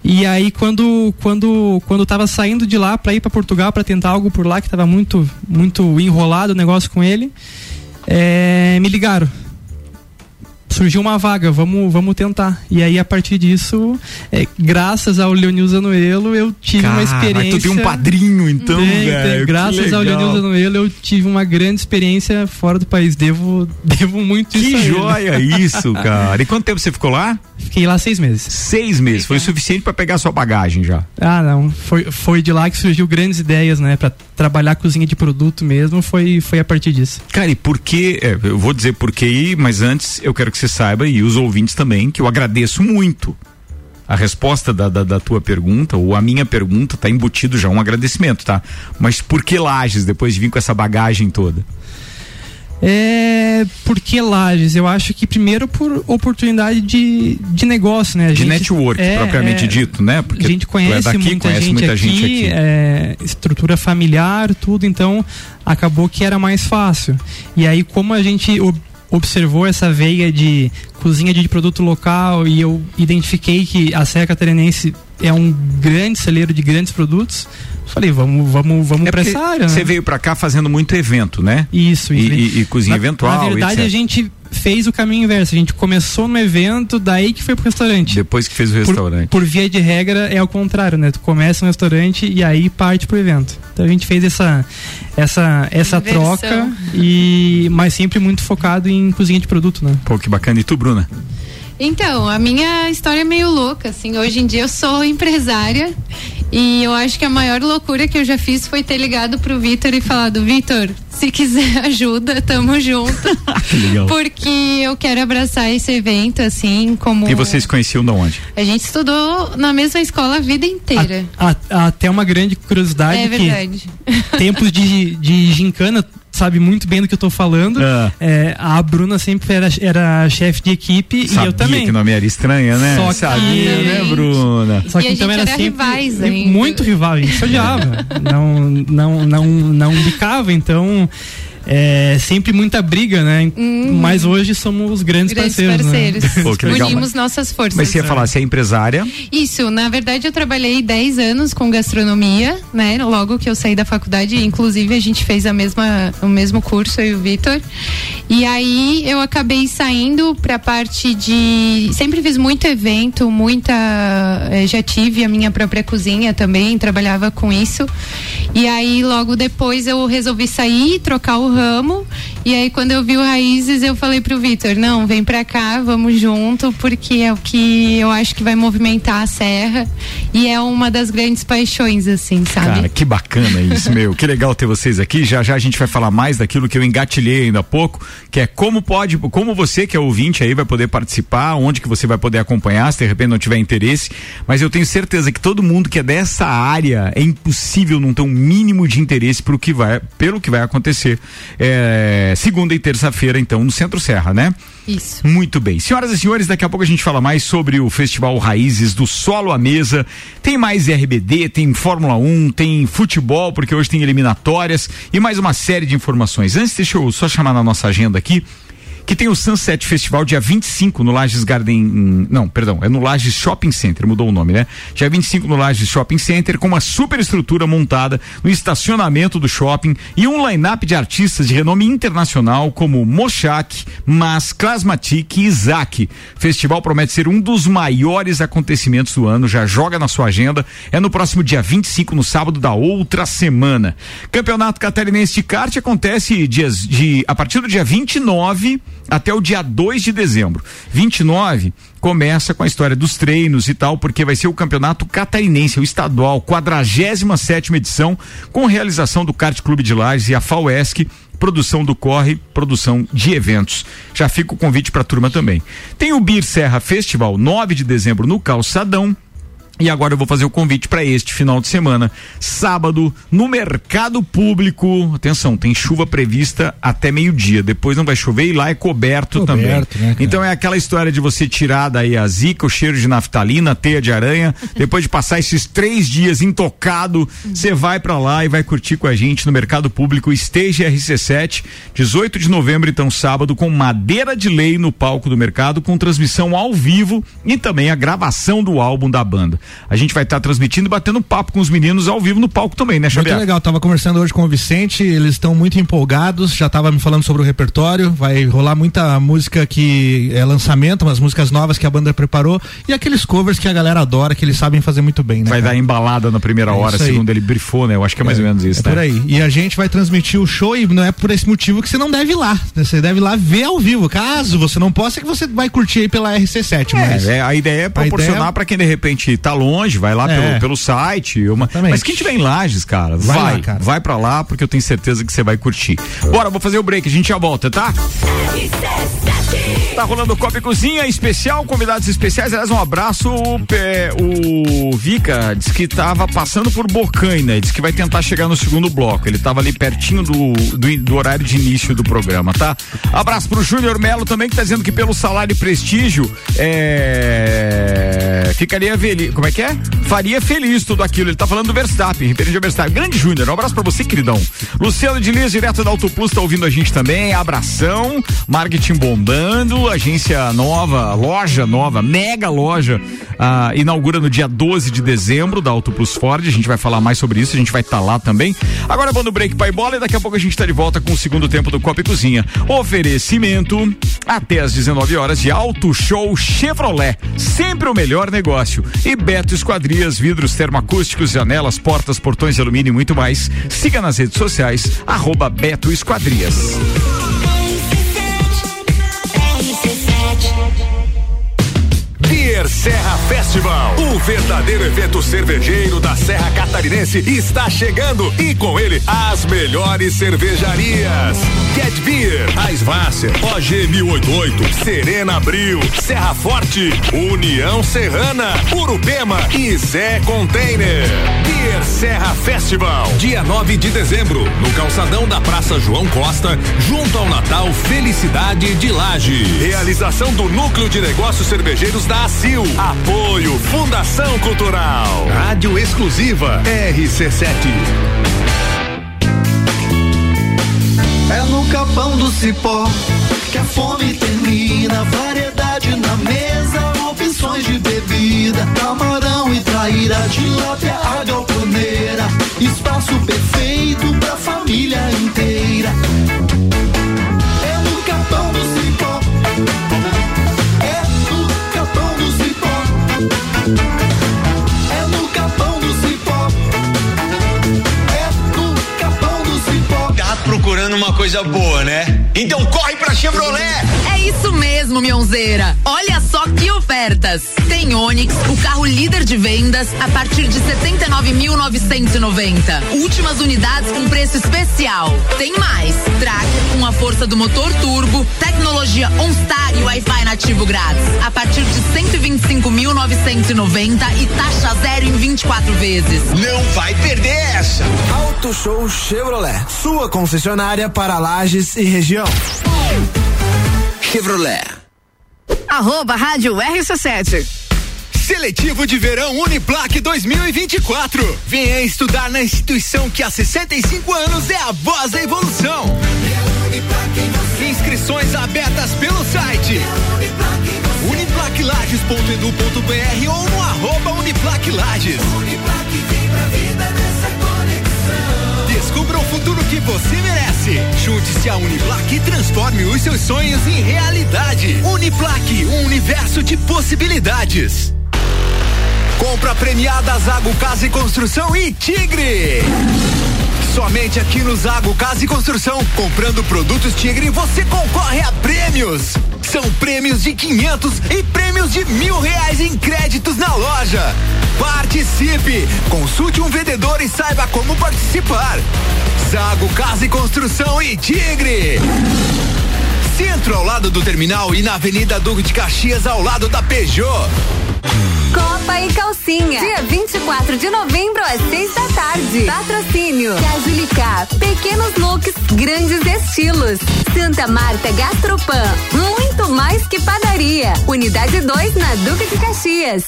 [0.04, 4.10] E aí quando quando quando tava saindo de lá para ir para Portugal para tentar
[4.10, 7.32] algo por lá que tava muito muito enrolado o negócio com ele,
[8.06, 9.28] é, me ligaram.
[10.78, 12.62] Surgiu uma vaga, vamos vamos tentar.
[12.70, 13.98] E aí a partir disso,
[14.30, 17.52] é, graças ao Leonil Zanuelo, eu tive uma Cara, experiência.
[17.52, 19.40] mas tu tem um padrinho, então, velho.
[19.40, 20.18] que Graças ao legal.
[20.20, 23.16] Leonil Zanuelo, eu tive uma grande experiência fora do país.
[23.16, 24.88] Devo, devo muito isso Que a ele.
[24.88, 26.40] joia isso, cara.
[26.42, 27.38] E quanto tempo você ficou lá?
[27.58, 28.42] Fiquei lá seis meses.
[28.42, 29.26] Seis meses.
[29.26, 31.04] Foi suficiente pra pegar sua bagagem já.
[31.20, 31.70] Ah, não.
[31.70, 33.96] Foi, foi de lá que surgiu grandes ideias, né?
[33.96, 37.20] Pra trabalhar cozinha de produto mesmo, foi, foi a partir disso.
[37.32, 38.20] Cara, e por que?
[38.22, 41.36] é, eu vou dizer por que, mas antes eu quero que você saiba, e os
[41.36, 43.36] ouvintes também, que eu agradeço muito.
[44.06, 47.78] A resposta da, da, da tua pergunta, ou a minha pergunta, tá embutido já um
[47.78, 48.62] agradecimento, tá?
[48.98, 51.62] Mas por que Lages, depois de vir com essa bagagem toda?
[52.80, 53.66] É.
[53.84, 54.76] Por que Lages?
[54.76, 58.26] Eu acho que primeiro por oportunidade de, de negócio, né?
[58.28, 60.22] A De gente- network, é, propriamente é, dito, né?
[60.22, 62.46] Porque a gente é conhece daqui, muita, conhece gente, muita aqui, gente aqui.
[62.52, 65.24] é, estrutura familiar, tudo, então
[65.66, 67.16] acabou que era mais fácil.
[67.56, 72.60] E aí, como a gente ob- observou essa veia de cozinha de produto local e
[72.60, 77.48] eu identifiquei que a Serra Catarinense é um grande celeiro de grandes produtos,
[77.86, 79.60] falei, vamos, vamos, vamos É pra essa área.
[79.66, 79.68] né?
[79.68, 81.66] Você veio pra cá fazendo muito evento, né?
[81.72, 82.58] Isso, E, isso.
[82.58, 83.42] e- e cozinha na, eventual.
[83.44, 85.54] Na verdade, a gente fez o caminho inverso.
[85.54, 88.14] A gente começou no evento, daí que foi pro restaurante.
[88.14, 89.28] Depois que fez o Por- restaurante.
[89.28, 91.10] Por, via de regra é ao contrário, né?
[91.10, 93.58] Tu começa no restaurante e aí parte pro evento.
[93.72, 94.64] Então a gente fez essa
[95.16, 96.22] essa essa Inversão.
[96.36, 99.94] troca e mas sempre muito focado em cozinha de produto, né?
[100.04, 100.60] Pô, que bacana.
[100.60, 101.08] E tu, Bruna?
[101.80, 104.16] Então, a minha história é meio louca, assim.
[104.18, 105.94] Hoje em dia eu sou empresária
[106.50, 109.60] e eu acho que a maior loucura que eu já fiz foi ter ligado pro
[109.60, 113.12] Vitor e falado, Vitor, se quiser ajuda, tamo junto.
[113.68, 114.06] Que legal.
[114.06, 114.48] Porque
[114.82, 117.28] eu quero abraçar esse evento, assim, como.
[117.28, 118.40] E vocês conheciam de onde?
[118.56, 121.26] A gente estudou na mesma escola a vida inteira.
[121.36, 123.82] A- a- até uma grande curiosidade é que verdade.
[124.38, 126.02] tempos de, de gincana
[126.38, 127.80] sabe muito bem do que eu tô falando.
[127.82, 128.12] Ah.
[128.20, 131.84] É, a Bruna sempre era, era chefe de equipe Sabia e eu também.
[131.84, 132.96] que o nome era estranha, né?
[132.96, 134.10] Só que- Sabia, né, Exatamente.
[134.14, 134.84] Bruna?
[134.88, 136.48] Só E que a então era era sempre rivais ainda.
[136.50, 138.06] muito rival, a gente odiava.
[138.22, 141.08] não, não, não, não bicava, então
[141.68, 143.52] é sempre muita briga, né?
[144.00, 145.34] Mas hoje somos grandes, Hum.
[145.36, 145.86] Grandes parceiros.
[145.86, 145.92] né?
[146.12, 146.24] parceiros.
[146.42, 147.74] Pô, que legal, Unimos mas- nossas forças.
[147.76, 149.06] Mas você ia falar, você é empresária?
[149.30, 152.96] Isso, na verdade eu trabalhei 10 anos com gastronomia, né?
[153.04, 157.00] Logo que eu saí da faculdade, inclusive a gente fez a mesma, o mesmo curso,
[157.00, 157.60] eu e o Vitor.
[158.30, 161.90] E aí eu acabei saindo pra parte de.
[161.92, 163.72] Sempre fiz muito evento, muita.
[164.50, 167.86] eh, Já tive a minha própria cozinha também, trabalhava com isso.
[168.54, 172.06] E aí logo depois eu resolvi sair, trocar o ramo.
[172.44, 175.82] E aí quando eu vi o Raízes, eu falei pro Vitor, não, vem pra cá,
[175.82, 179.86] vamos junto, porque é o que eu acho que vai movimentar a serra.
[180.32, 182.66] E é uma das grandes paixões, assim, sabe?
[182.66, 184.14] Cara, que bacana isso, meu.
[184.14, 185.24] Que legal ter vocês aqui.
[185.24, 188.40] Já já a gente vai falar mais daquilo que eu engatilhei ainda há pouco, que
[188.40, 192.06] é como pode, como você que é ouvinte aí vai poder participar, onde que você
[192.06, 194.10] vai poder acompanhar, se de repente não tiver interesse.
[194.46, 198.22] Mas eu tenho certeza que todo mundo que é dessa área é impossível não ter
[198.22, 201.18] um mínimo de interesse pro que vai, pelo que vai acontecer.
[201.58, 204.54] É, segunda e terça-feira, então, no Centro Serra, né?
[204.86, 205.26] Isso.
[205.26, 205.78] Muito bem.
[205.78, 209.06] Senhoras e senhores, daqui a pouco a gente fala mais sobre o Festival Raízes do
[209.06, 210.06] Solo à Mesa.
[210.42, 215.52] Tem mais RBD, tem Fórmula 1, tem futebol, porque hoje tem eliminatórias e mais uma
[215.52, 216.56] série de informações.
[216.56, 218.42] Antes, deixa eu só chamar na nossa agenda aqui
[219.08, 222.26] que tem o Sunset Festival dia 25 no Lages Garden.
[222.28, 224.66] Não, perdão, é no Lages Shopping Center, mudou o nome, né?
[224.94, 229.96] Dia 25 no Lages Shopping Center, com uma super estrutura montada no estacionamento do shopping
[230.14, 236.06] e um line-up de artistas de renome internacional como Moshak, Mas, Klasmatic e Isaac.
[236.36, 240.66] O festival promete ser um dos maiores acontecimentos do ano, já joga na sua agenda.
[240.92, 243.96] É no próximo dia 25, no sábado da outra semana.
[244.30, 248.78] Campeonato Catarinense de Kart acontece dias de a partir do dia 29
[249.10, 250.62] até o dia 2 de dezembro.
[250.92, 255.80] 29 começa com a história dos treinos e tal, porque vai ser o campeonato catarinense,
[255.80, 258.16] o estadual, 47 edição,
[258.52, 261.06] com realização do Kart Clube de Lages e a FAUESC
[261.38, 263.86] produção do Corre, produção de eventos.
[264.12, 265.62] Já fica o convite para a turma também.
[265.96, 269.16] Tem o Bir Serra Festival, 9 de dezembro no Calçadão.
[269.80, 272.10] E agora eu vou fazer o convite para este final de semana,
[272.40, 275.12] sábado, no mercado público.
[275.14, 277.62] Atenção, tem chuva prevista até meio-dia.
[277.62, 280.06] Depois não vai chover e lá é coberto, coberto também.
[280.08, 283.74] Né, então é aquela história de você tirar daí a zica, o cheiro de naftalina,
[283.74, 284.52] teia de aranha.
[284.74, 289.06] depois de passar esses três dias intocado, você vai para lá e vai curtir com
[289.06, 291.64] a gente no mercado público Stage RC7,
[291.94, 296.56] 18 de novembro, então sábado, com madeira de lei no palco do mercado, com transmissão
[296.56, 299.58] ao vivo e também a gravação do álbum da banda.
[299.88, 302.48] A gente vai estar tá transmitindo e batendo papo com os meninos ao vivo no
[302.48, 303.34] palco também, né, Xavier?
[303.34, 306.98] Muito legal, tava conversando hoje com o Vicente, eles estão muito empolgados, já tava me
[306.98, 311.86] falando sobre o repertório, vai rolar muita música que é lançamento, umas músicas novas que
[311.86, 315.22] a banda preparou e aqueles covers que a galera adora, que eles sabem fazer muito
[315.22, 315.50] bem, né?
[315.50, 315.72] Vai cara?
[315.72, 317.94] dar embalada na primeira é hora, segundo ele brifou, né?
[317.94, 318.90] Eu acho que é mais é, ou menos isso, é né?
[318.90, 319.22] por aí.
[319.26, 321.98] E a gente vai transmitir o show e não é por esse motivo que você
[321.98, 322.84] não deve ir lá, né?
[322.84, 324.08] Você deve ir lá ver ao vivo.
[324.08, 327.28] Caso você não possa, é que você vai curtir aí pela RC7, é, mas...
[327.28, 328.52] É, a ideia é proporcionar ideia...
[328.52, 330.36] para quem de repente tá longe, vai lá é.
[330.36, 331.48] pelo, pelo site.
[331.48, 331.68] Uma...
[331.82, 333.78] Mas quem tiver em Lages, cara, vai, vai, lá, cara.
[333.80, 335.96] vai pra lá, porque eu tenho certeza que você vai curtir.
[336.30, 337.92] Bora, vou fazer o break, a gente já volta, tá?
[339.94, 342.52] Tá rolando o Copa e Cozinha especial, convidados especiais.
[342.52, 343.28] Aliás, um abraço.
[343.72, 348.56] É, o Vika disse que tava passando por Bocaina, disse que vai tentar chegar no
[348.56, 349.26] segundo bloco.
[349.28, 352.76] Ele tava ali pertinho do, do, do horário de início do programa, tá?
[353.12, 358.96] Abraço pro Júnior Melo também, que tá dizendo que pelo salário e prestígio é, ficaria
[358.96, 359.34] feliz.
[359.34, 359.76] Como é que é?
[360.04, 361.30] Faria feliz tudo aquilo.
[361.30, 362.94] Ele tá falando do Verstappen, referente ao Verstappen.
[362.94, 364.40] Grande Júnior, um abraço pra você, queridão.
[364.80, 367.32] Luciano de Lias, direto da Auto Plus, tá ouvindo a gente também.
[367.32, 373.00] Abração, marketing bombando, agência nova, loja nova, mega loja,
[373.38, 376.46] ah, inaugura no dia 12 de dezembro da Auto Plus Ford.
[376.46, 378.54] A gente vai falar mais sobre isso, a gente vai estar tá lá também.
[378.88, 381.00] Agora vamos no break pai bola e daqui a pouco a gente tá de volta
[381.00, 382.44] com o segundo tempo do Copa e Cozinha.
[382.68, 383.94] Oferecimento
[384.26, 387.16] até às 19 horas de Auto Show Chevrolet.
[387.36, 388.84] Sempre o melhor negócio.
[389.04, 393.48] E Beto Esquadrias, vidros termoacústicos, janelas, portas, portões de alumínio e muito mais.
[393.68, 396.76] Siga nas redes sociais, arroba Beto Esquadrias.
[402.58, 403.94] Beer Serra Festival.
[403.96, 411.38] O verdadeiro evento cervejeiro da Serra Catarinense está chegando e com ele as melhores cervejarias.
[411.76, 421.06] Get Beer, Aisvasser, OG 1088, Serena Abril, Serra Forte, União Serrana, Urupema e Zé Container.
[421.44, 427.28] Beer Serra Festival, dia 9 de dezembro, no calçadão da Praça João Costa, junto ao
[427.28, 429.44] Natal Felicidade de Laje.
[429.60, 432.62] Realização do Núcleo de Negócios Cervejeiros da ACIL.
[432.78, 435.26] Apoio Fundação Cultural.
[435.26, 437.44] Rádio exclusiva RC7.
[441.30, 442.88] É no capão do cipó
[443.52, 445.04] que a fome termina.
[445.04, 448.66] Variedade na mesa, opções de bebida.
[448.80, 452.26] Camarão e traíra, tilápia, a galponeira.
[452.58, 455.92] Espaço perfeito pra família inteira.
[471.28, 472.17] Coisa boa, né?
[472.40, 473.60] Então corre pra Chevrolet!
[474.14, 475.76] É isso mesmo, Mionzeira.
[475.84, 477.42] Olha só que ofertas.
[477.68, 482.92] Tem Onix, o carro líder de vendas, a partir de 79.990.
[482.92, 485.12] Últimas unidades com preço especial.
[485.36, 485.96] Tem mais.
[486.20, 491.02] Tracker com a força do motor turbo, tecnologia OnStar e Wi-Fi nativo grátis.
[491.26, 491.80] A partir de
[492.16, 496.22] 125.990 e taxa zero em 24 vezes.
[496.30, 497.82] Não vai perder essa!
[498.14, 502.27] Auto Show Chevrolet, sua concessionária para Lages e região.
[504.00, 504.64] Chevrolet.
[505.68, 507.46] Arroba Rádio RC7.
[508.26, 511.38] Seletivo de Verão Uniplac 2024.
[511.46, 515.84] Venha estudar na instituição que há 65 anos é a voz da evolução.
[517.60, 519.80] Inscrições abertas pelo site
[521.08, 525.20] uniplaclages.edu.br ou no arroba Uniplaclages.
[528.98, 530.80] Descubra o futuro que você merece.
[531.04, 534.80] Junte-se à Uniplac e transforme os seus sonhos em realidade.
[534.82, 537.94] Uniplac, um universo de possibilidades.
[539.16, 542.60] Compra premiada Zago Casa e Construção e Tigre.
[543.72, 549.14] Somente aqui no Zago Casa e Construção, comprando produtos Tigre, você concorre a prêmios.
[549.50, 554.14] São prêmios de 500 e prêmios de mil reais em créditos na loja.
[554.58, 555.66] Participe!
[555.88, 558.58] Consulte um vendedor e saiba como participar.
[559.30, 561.80] Zago Casa e Construção e Tigre.
[563.16, 567.30] Centro ao lado do terminal e na Avenida Duque de Caxias ao lado da Peugeot.
[568.34, 569.60] Copa e Calcinha.
[569.60, 572.42] Dia 24 de novembro às 6 da tarde.
[572.42, 573.34] Patrocínio.
[573.34, 574.28] Cajulicá.
[574.38, 576.78] Pequenos looks, grandes estilos.
[577.18, 578.62] Santa Marta Gastropan.
[578.92, 580.72] Muito mais que padaria.
[580.86, 583.04] Unidade 2 na Duque de Caxias.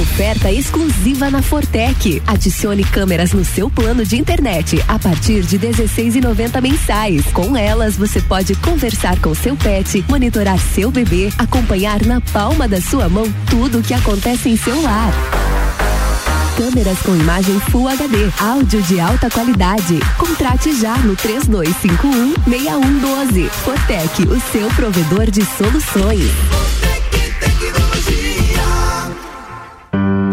[0.00, 2.22] Oferta exclusiva na Fortec.
[2.24, 7.24] Adicione câmeras no seu plano de internet a partir de 16,90 mensais.
[7.32, 12.80] Com elas, você pode conversar com seu pet, monitorar seu bebê, acompanhar na palma da
[12.80, 15.12] sua mão tudo o que acontece em seu lar.
[16.56, 19.98] Câmeras com imagem Full HD, áudio de alta qualidade.
[20.16, 23.48] Contrate já no 3251 6112.
[23.64, 26.63] Fortec, o seu provedor de soluções.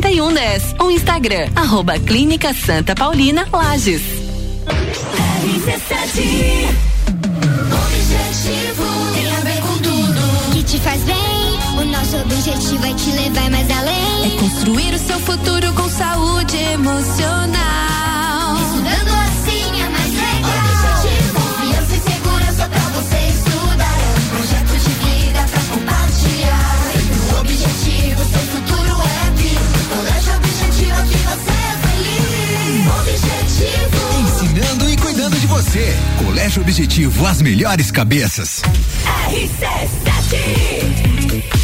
[0.00, 4.02] 7110 ou Instagram, arroba Clínica Santa Paulina Lages.
[7.82, 11.16] Objetivo tem a ver com tudo que te faz bem.
[11.78, 14.34] O nosso objetivo é te levar mais além.
[14.34, 18.11] É construir o seu futuro com saúde emocional.
[35.62, 35.94] Você.
[36.18, 38.62] Colégio Objetivo, as melhores cabeças.
[39.30, 41.61] RC7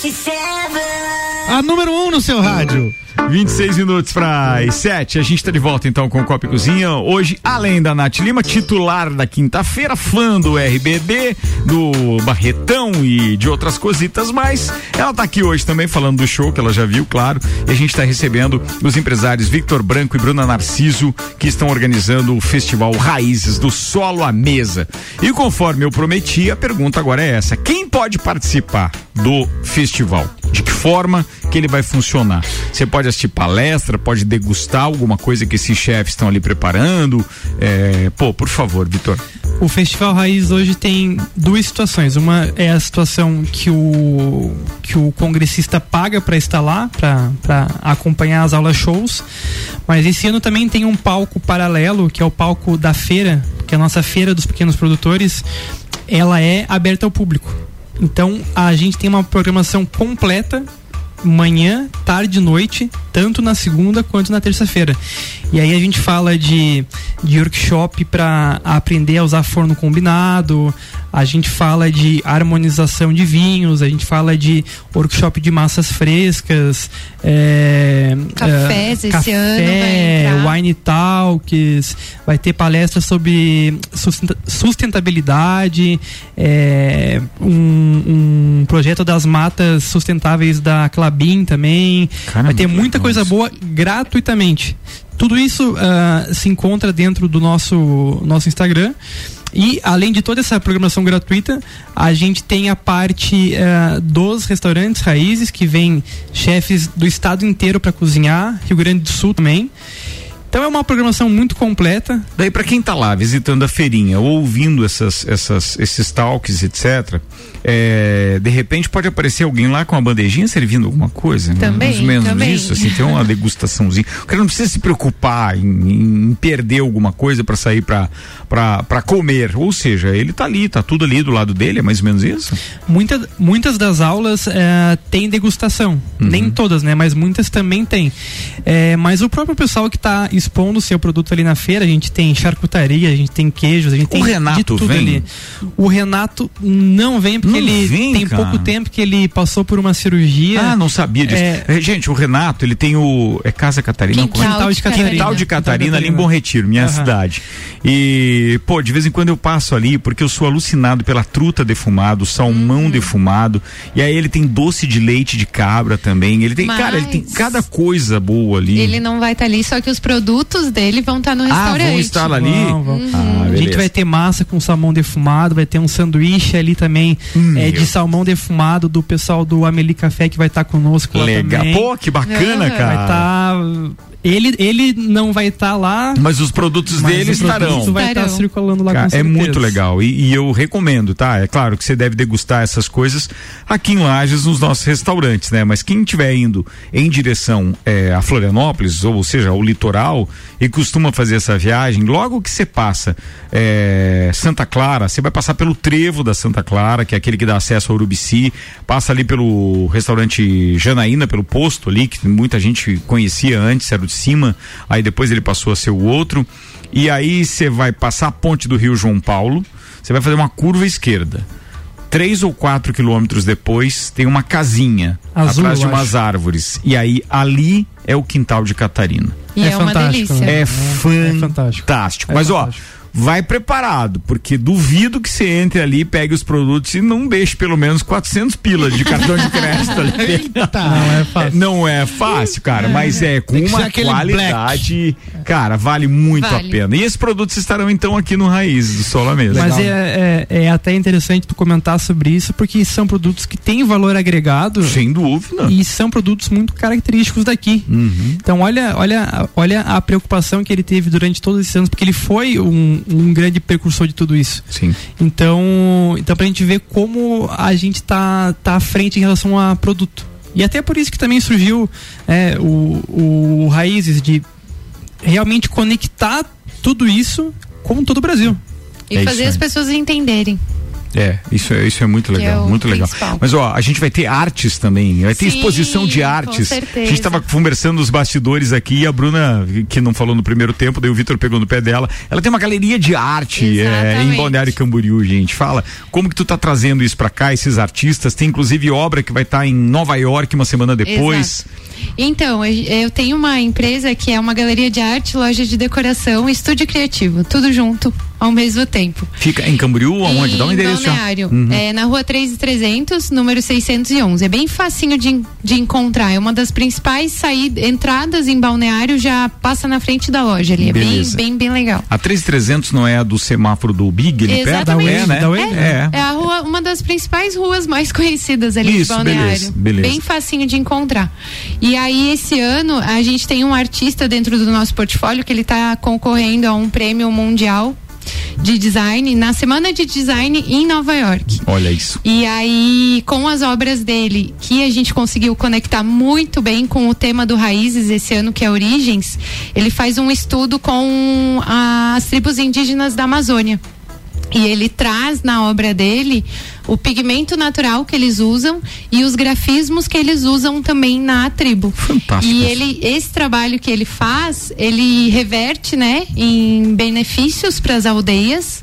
[0.00, 0.87] 67
[1.48, 2.94] A número 1 um no seu rádio.
[3.30, 5.18] 26 minutos para as 7.
[5.18, 6.92] A gente está de volta então com o Copa e Cozinha.
[6.92, 13.48] Hoje, além da Nath Lima, titular da quinta-feira, fã do RBD, do Barretão e de
[13.48, 14.70] outras cositas mais.
[14.96, 17.40] Ela está aqui hoje também falando do show que ela já viu, claro.
[17.66, 22.36] E a gente está recebendo os empresários Victor Branco e Bruna Narciso, que estão organizando
[22.36, 24.86] o festival Raízes do Solo à Mesa.
[25.22, 30.37] E conforme eu prometi, a pergunta agora é essa: quem pode participar do festival?
[30.52, 32.44] De que forma que ele vai funcionar?
[32.72, 37.24] Você pode assistir palestra, pode degustar alguma coisa que esses chefes estão ali preparando.
[37.60, 39.18] É, pô, por favor, Vitor.
[39.60, 42.14] O Festival Raiz hoje tem duas situações.
[42.14, 46.88] Uma é a situação que o, que o congressista paga para estar lá,
[47.42, 49.24] para acompanhar as aulas shows.
[49.86, 53.74] Mas esse ano também tem um palco paralelo, que é o palco da feira, que
[53.74, 55.44] é a nossa feira dos pequenos produtores.
[56.06, 57.67] Ela é aberta ao público.
[58.00, 60.64] Então a gente tem uma programação completa
[61.24, 64.96] manhã, tarde e noite, tanto na segunda quanto na terça-feira.
[65.50, 66.84] E aí a gente fala de,
[67.24, 70.72] de workshop para aprender a usar forno combinado,
[71.10, 74.62] a gente fala de harmonização de vinhos, a gente fala de
[74.94, 76.90] workshop de massas frescas,
[77.24, 80.52] é, Cafés é, esse café, ano vai entrar.
[80.54, 81.96] wine talks,
[82.26, 85.98] vai ter palestra sobre sustenta- sustentabilidade,
[86.36, 92.08] é, um, um projeto das matas sustentáveis da Clabin também.
[92.34, 94.76] vai ter muita coisa boa gratuitamente.
[95.18, 98.94] Tudo isso ah, se encontra dentro do nosso, nosso Instagram.
[99.52, 101.60] E além de toda essa programação gratuita,
[101.96, 106.04] a gente tem a parte eh, dos restaurantes raízes, que vem
[106.34, 109.70] chefes do estado inteiro para cozinhar, Rio Grande do Sul também.
[110.48, 112.20] Então é uma programação muito completa.
[112.36, 117.20] Daí para quem tá lá visitando a feirinha, ou ouvindo essas, essas, esses talks, etc.
[117.62, 121.52] é, de repente pode aparecer alguém lá com uma bandejinha servindo alguma coisa.
[121.52, 121.60] né?
[121.60, 122.54] Também, Mais ou menos também.
[122.54, 124.06] isso, assim, tem uma degustaçãozinha.
[124.22, 128.08] O cara não precisa se preocupar em, em perder alguma coisa para sair para
[128.48, 129.54] para comer.
[129.54, 132.22] Ou seja, ele tá ali, tá tudo ali do lado dele, é mais ou menos
[132.24, 132.56] isso?
[132.88, 136.00] Muita, muitas das aulas eh, têm degustação.
[136.18, 136.94] Nem todas, né?
[136.94, 138.10] Mas muitas também têm.
[138.64, 141.88] Eh, mas o próprio pessoal que está expondo o seu produto ali na feira, a
[141.88, 144.98] gente tem charcutaria, a gente tem queijos, a gente tem Renato de tudo vem?
[144.98, 145.24] ali.
[145.76, 148.42] O Renato não vem porque Não ele vem, tem cara.
[148.44, 150.60] pouco tempo que ele passou por uma cirurgia.
[150.60, 151.42] Ah, não sabia disso.
[151.42, 153.40] É, É, gente, o Renato, ele tem o.
[153.44, 154.22] É Casa Catarina?
[154.22, 154.72] Quintal Como é?
[154.72, 155.10] de Catarina.
[155.10, 156.12] Quintal de Catarina, ali em.
[156.12, 156.92] Bom Retiro, minha Aham.
[156.92, 157.42] cidade.
[157.84, 161.64] E, pô, de vez em quando eu passo ali, porque eu sou alucinado pela truta
[161.64, 162.90] defumada, o salmão Uhum.
[162.90, 163.62] defumado.
[163.94, 166.42] E aí ele tem doce de leite de cabra também.
[166.44, 168.78] Ele tem, cara, ele tem Mas- cada coisa boa ali.
[168.78, 170.27] Ele não vai estar ali, só que os produtos
[170.72, 171.90] dele vão estar no Ah, restaurante.
[171.90, 172.64] vão estar ali?
[172.66, 172.96] Vão, vão.
[172.98, 173.10] Uhum.
[173.14, 177.16] Ah, a gente vai ter massa com salmão defumado, vai ter um sanduíche ali também
[177.34, 177.72] é, meu.
[177.72, 181.60] de salmão defumado do pessoal do Ameli Café que vai estar conosco lá Legal.
[181.60, 181.74] também.
[181.74, 182.76] Pô, que bacana, Aham.
[182.76, 182.94] cara.
[182.94, 184.07] Vai estar.
[184.22, 186.12] Ele, ele não vai estar lá.
[186.18, 187.92] Mas os produtos mas dele o produto estarão.
[187.92, 188.36] vai estar Estarão.
[188.36, 189.38] circulando lá Cara, com é certeza.
[189.38, 191.38] muito legal e, e eu recomendo, tá?
[191.38, 193.30] É claro que você deve degustar essas coisas
[193.68, 195.62] aqui em Lages nos nossos restaurantes, né?
[195.62, 200.28] Mas quem estiver indo em direção é, a Florianópolis, ou seja, ao litoral,
[200.60, 203.16] e costuma fazer essa viagem, logo que você passa
[203.52, 207.46] é, Santa Clara, você vai passar pelo trevo da Santa Clara, que é aquele que
[207.46, 208.52] dá acesso ao Urubici,
[208.84, 214.07] passa ali pelo restaurante Janaína, pelo posto ali, que muita gente conhecia antes, era o
[214.08, 214.56] de cima,
[214.88, 216.46] aí depois ele passou a ser o outro.
[216.92, 219.64] E aí você vai passar a ponte do Rio João Paulo,
[220.02, 221.46] você vai fazer uma curva esquerda.
[222.10, 226.80] Três ou quatro quilômetros depois tem uma casinha Azul, atrás de umas árvores.
[226.82, 229.28] E aí ali é o quintal de Catarina.
[229.54, 230.46] E é, uma fantástico, delícia.
[230.46, 230.60] né?
[230.62, 231.86] É, fantástico.
[231.86, 232.32] fantástico.
[232.32, 232.97] É Mas fantástico.
[233.12, 237.76] Vai preparado, porque duvido que você entre ali, pegue os produtos e não deixe pelo
[237.76, 240.50] menos 400 pilas de cartão de crédito ali.
[240.54, 241.58] Não é fácil.
[241.58, 246.68] Não é fácil, cara, mas é com uma qualidade, cara, vale muito Vale.
[246.68, 246.96] a pena.
[246.96, 249.58] E esses produtos estarão então aqui no Raiz do Sola mesmo.
[249.58, 253.84] Mas é, é, é até interessante tu comentar sobre isso, porque são produtos que têm
[253.84, 255.68] valor agregado Sem dúvida.
[255.70, 257.84] e são produtos muito característicos daqui.
[257.88, 258.36] Uhum.
[258.36, 262.12] Então olha, olha, olha a preocupação que ele teve durante todos esses anos, porque ele
[262.12, 264.62] foi um, um grande precursor de tudo isso.
[264.68, 264.94] Sim.
[265.20, 269.76] Então, então pra gente ver como a gente tá, tá à frente em relação a
[269.76, 270.26] produto.
[270.54, 271.88] E até por isso que também surgiu
[272.26, 274.42] é, o, o Raízes de
[275.22, 276.44] realmente conectar
[276.82, 278.56] tudo isso com todo o Brasil.
[279.10, 280.58] E É fazer as pessoas entenderem.
[281.14, 283.08] É, isso é, isso é muito Que legal, é muito legal.
[283.08, 283.38] principal.
[283.40, 286.68] Mas ó, a gente vai ter artes também, vai ter Sim, exposição de com artes.
[286.68, 287.00] certeza.
[287.00, 290.72] A gente tava conversando nos bastidores aqui e a Bruna, que não falou no primeiro
[290.72, 292.08] tempo, daí o Vitor pegou no pé dela.
[292.30, 294.36] Ela tem uma galeria de arte é, em.
[294.36, 295.54] Balneário Camboriú, gente.
[295.54, 298.34] Fala, como que tu tá trazendo isso pra cá, esses artistas?
[298.34, 301.64] Tem inclusive obra que vai estar em Nova York uma semana depois.
[301.66, 302.12] Exato.
[302.16, 306.86] Então, eu- tenho uma empresa que é uma galeria de arte, loja de decoração estúdio
[306.86, 309.26] criativo, tudo junto ao mesmo tempo.
[309.34, 310.56] Fica em Camboriú, aonde?
[310.56, 311.04] Dá um endereço.
[311.04, 311.68] Balneário, Uhum.
[311.72, 314.44] é, na rua 3300, número 611.
[314.44, 316.32] É bem facinho de, de encontrar.
[316.32, 320.90] É uma das principais saídas, entradas em Balneário, já passa na frente da loja ali.
[320.90, 321.36] É bem, Beleza.
[321.36, 322.04] bem, bem legal.
[322.08, 324.68] A 3300 não é a do semáforo do Big, ali perto?
[324.68, 325.10] Exatamente.
[325.10, 326.10] É, né?
[326.12, 329.44] É, é a rua, uma das principais ruas mais conhecidas ali Isso, de Balneário.
[329.44, 330.08] beleza, beleza.
[330.08, 331.32] Bem facinho de encontrar.
[331.80, 335.62] E aí, esse ano, a gente tem um artista dentro do nosso portfólio que ele
[335.62, 337.96] está concorrendo a um prêmio mundial
[338.60, 341.60] de design na semana de design em Nova York.
[341.66, 342.20] Olha isso.
[342.24, 347.14] E aí, com as obras dele, que a gente conseguiu conectar muito bem com o
[347.14, 349.38] tema do Raízes esse ano, que é Origens,
[349.74, 353.80] ele faz um estudo com as tribos indígenas da Amazônia.
[354.50, 356.44] E ele traz na obra dele
[356.88, 358.80] o pigmento natural que eles usam
[359.12, 361.92] e os grafismos que eles usam também na tribo.
[361.94, 362.52] Fantástico.
[362.52, 368.82] E ele, esse trabalho que ele faz, ele reverte, né, em benefícios para as aldeias.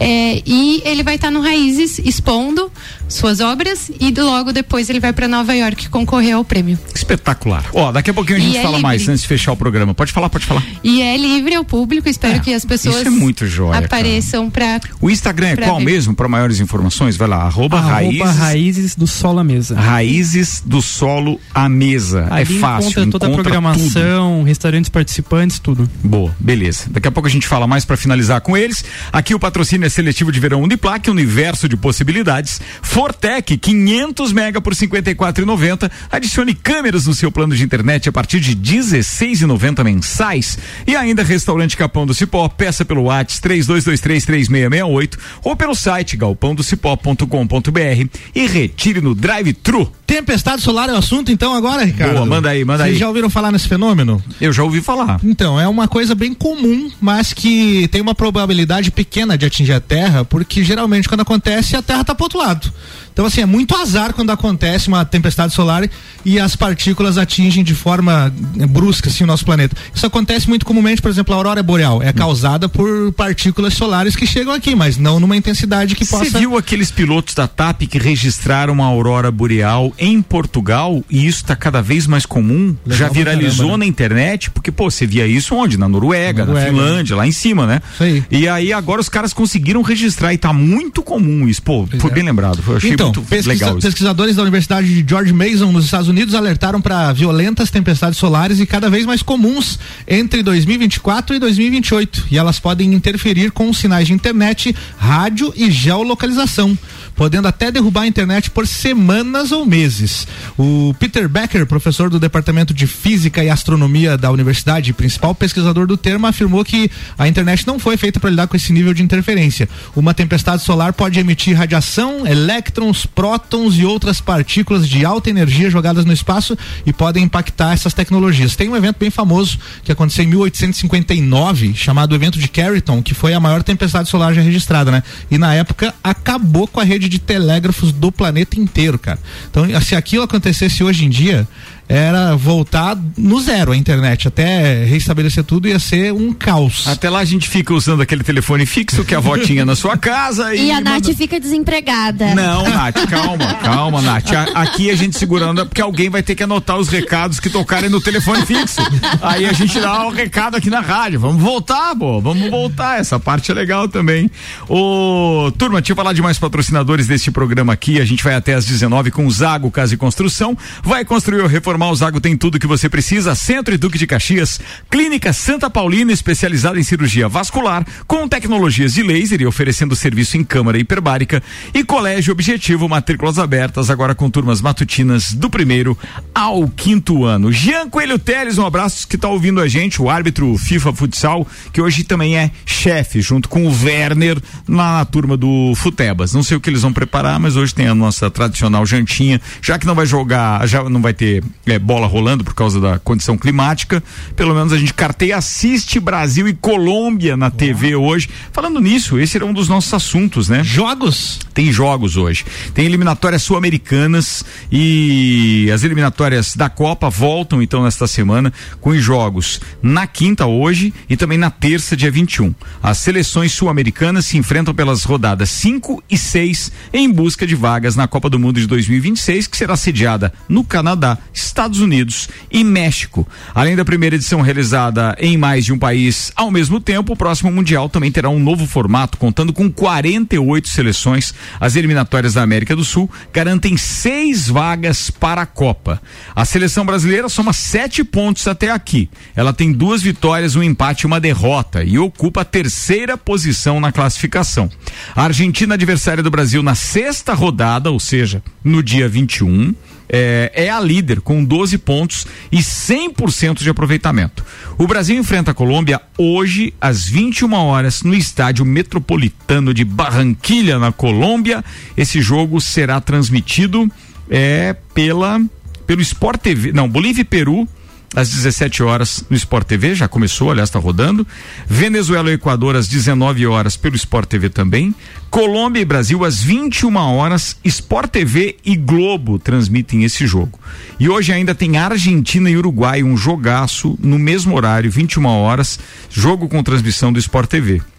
[0.00, 2.70] é, e ele vai estar no Raízes expondo
[3.08, 6.78] suas obras e logo depois ele vai para Nova York concorrer ao prêmio.
[6.94, 7.64] Espetacular.
[7.72, 8.82] Ó, daqui a pouquinho a gente é fala livre.
[8.82, 9.94] mais antes de fechar o programa.
[9.94, 10.62] Pode falar, pode falar.
[10.82, 14.80] E é livre ao público, espero que as pessoas isso é muito joia, apareçam para
[15.00, 15.84] O Instagram é qual ver.
[15.84, 16.14] mesmo?
[16.14, 19.74] Para maiores informações, vai lá, arroba, Arroba raízes, raízes do solo à mesa.
[19.74, 22.26] raízes do solo à mesa.
[22.30, 25.86] Ali é fácil, encontra toda a encontra programação, restaurantes participantes, tudo.
[25.86, 25.90] tudo.
[26.02, 26.84] Boa, beleza.
[26.90, 28.84] Daqui a pouco a gente fala mais para finalizar com eles.
[29.12, 32.60] Aqui o patrocínio é seletivo de verão Uniplac, universo de possibilidades.
[32.94, 35.90] Fortec, 500 mega por 54,90.
[36.12, 40.56] Adicione câmeras no seu plano de internet a partir de 16,90 mensais.
[40.86, 48.46] E ainda restaurante Capão do Cipó, peça pelo WhatsApp 32233668 ou pelo site galpãodocipó.com.br e
[48.46, 49.92] retire no drive-thru.
[50.06, 52.14] Tempestade solar é o assunto então agora, Ricardo?
[52.14, 53.00] Boa, manda aí, manda Vocês aí.
[53.00, 54.22] já ouviram falar nesse fenômeno?
[54.40, 55.18] Eu já ouvi falar.
[55.24, 59.80] Então, é uma coisa bem comum, mas que tem uma probabilidade pequena de atingir a
[59.80, 62.72] Terra, porque geralmente quando acontece, a Terra tá pro outro lado.
[63.14, 65.88] Então, assim, é muito azar quando acontece uma tempestade solar
[66.24, 69.76] e as partículas atingem de forma eh, brusca, assim, o nosso planeta.
[69.94, 72.02] Isso acontece muito comumente, por exemplo, a aurora boreal.
[72.02, 76.38] É causada por partículas solares que chegam aqui, mas não numa intensidade que Você possa...
[76.40, 81.54] viu aqueles pilotos da TAP que registraram a aurora boreal em Portugal e isso está
[81.54, 82.76] cada vez mais comum?
[82.84, 83.84] Legal Já viralizou caramba, né?
[83.84, 85.78] na internet, porque pô, você via isso onde?
[85.78, 87.80] Na Noruega, Noruega, na Finlândia, lá em cima, né?
[87.94, 88.24] Isso aí.
[88.28, 91.62] E aí agora os caras conseguiram registrar e tá muito comum isso.
[91.62, 92.14] Pô, foi é.
[92.14, 92.58] bem lembrado.
[92.66, 93.86] Eu achei então, muito pesquisa- legal isso.
[93.86, 98.66] pesquisadores da Universidade de George Mason nos Estados Unidos alertaram para violentas tempestades solares e
[98.66, 102.26] cada vez mais comuns entre 2024 e 2028.
[102.30, 106.76] E elas podem interferir com os sinais de internet, rádio e geolocalização,
[107.16, 110.26] podendo até derrubar a internet por semanas ou meses.
[110.58, 115.86] O Peter Becker, professor do Departamento de Física e Astronomia da Universidade, e principal pesquisador
[115.86, 119.02] do termo, afirmou que a internet não foi feita para lidar com esse nível de
[119.02, 119.68] interferência.
[119.96, 126.04] Uma tempestade solar pode emitir radiação, elétrons, prótons e outras partículas de alta energia jogadas
[126.04, 128.54] no espaço e podem impactar essas tecnologias.
[128.54, 133.34] Tem um evento bem famoso que aconteceu em 1859, chamado evento de Carrington, que foi
[133.34, 135.02] a maior tempestade solar já registrada, né?
[135.30, 139.18] E na época acabou com a rede de telégrafos do planeta inteiro, cara.
[139.50, 141.48] Então, se aquilo acontecesse hoje em dia,
[141.88, 146.86] era voltar no zero a internet, até restabelecer tudo ia ser um caos.
[146.88, 149.96] Até lá a gente fica usando aquele telefone fixo que a avó tinha na sua
[149.96, 150.66] casa e.
[150.66, 152.34] E a manda- Nath fica desempregada.
[152.34, 154.32] Não, Nath, calma, calma, Nath.
[154.32, 157.90] A- Aqui a gente segurando, porque alguém vai ter que anotar os recados que tocarem
[157.90, 158.80] no telefone fixo.
[159.20, 161.20] Aí a gente dá o recado aqui na rádio.
[161.20, 162.98] Vamos voltar, pô, vamos voltar.
[162.98, 164.30] Essa parte é legal também.
[164.68, 168.00] Ô, turma, deixa eu falar de mais patrocinadores deste programa aqui.
[168.00, 170.56] A gente vai até às 19 com o Zago Casa e Construção.
[170.82, 173.34] Vai construir ou reformar, o Zago tem tudo que você precisa.
[173.34, 174.60] Centro e Duque de Caxias.
[174.90, 180.44] Clínica Santa Paulina, especializada em cirurgia vascular, com tecnologias de laser e oferecendo serviço em
[180.44, 181.42] câmara hiperbárica.
[181.72, 185.98] E Colégio Objetivo, matrículas abertas, agora com turmas matutinas do primeiro
[186.34, 187.52] ao quinto ano.
[187.52, 191.80] Jean Coelho Teles, um abraço que está ouvindo a gente, o árbitro FIFA Futsal, que
[191.80, 196.32] hoje também é chefe, junto com o Werner, na turma do Futebas.
[196.32, 199.78] Não sei o que eles vão preparar, mas hoje tem a nossa tradicional jantinha, já
[199.78, 203.36] que não vai jogar, já não vai ter é, bola rolando por causa da condição
[203.36, 204.02] climática.
[204.36, 208.28] Pelo menos a gente carteia, assiste Brasil e Colômbia na TV hoje.
[208.52, 210.62] Falando nisso, esse era um dos nossos assuntos, né?
[210.62, 211.40] Jogos?
[211.52, 212.44] Tem jogos hoje.
[212.72, 219.60] Tem eliminatórias sul-americanas e as eliminatórias da Copa voltam então nesta semana com os jogos
[219.82, 222.54] na quinta hoje e também na terça, dia 21.
[222.82, 228.06] As seleções sul-americanas se enfrentam pelas rodadas 5 e 6 em busca de vagas na
[228.06, 233.26] Copa do Mundo de 2026, que será sediada no Canadá, Estados Unidos e México.
[233.54, 237.50] Além da primeira edição realizada em mais de um país ao mesmo tempo, o próximo
[237.50, 241.32] Mundial também terá um novo formato, contando com 48 seleções.
[241.60, 246.02] As eliminatórias da América do Sul garantem seis vagas para a Copa.
[246.34, 249.08] A seleção brasileira soma sete pontos até aqui.
[249.36, 253.92] Ela tem duas vitórias, um empate e uma derrota e ocupa a terceira posição na
[253.92, 254.68] classificação.
[255.14, 259.74] A Argentina, adversária do Brasil na sexta rodada, ou seja, no dia 21
[260.08, 264.44] é, é a líder com 12 pontos e 100% de aproveitamento.
[264.76, 270.92] O Brasil enfrenta a Colômbia hoje às 21 horas no estádio Metropolitano de Barranquilha, na
[270.92, 271.64] Colômbia.
[271.96, 273.90] Esse jogo será transmitido
[274.28, 275.40] é, pela
[275.86, 277.68] pelo Sport TV, não, Bolívia e Peru
[278.14, 281.26] às 17 horas no Sport TV, já começou, aliás, está rodando.
[281.66, 284.94] Venezuela e Equador às 19 horas pelo Sport TV também.
[285.30, 290.58] Colômbia e Brasil às 21 horas, Sport TV e Globo transmitem esse jogo.
[290.98, 296.48] E hoje ainda tem Argentina e Uruguai, um jogaço no mesmo horário, 21 horas, jogo
[296.48, 297.93] com transmissão do Sport TV.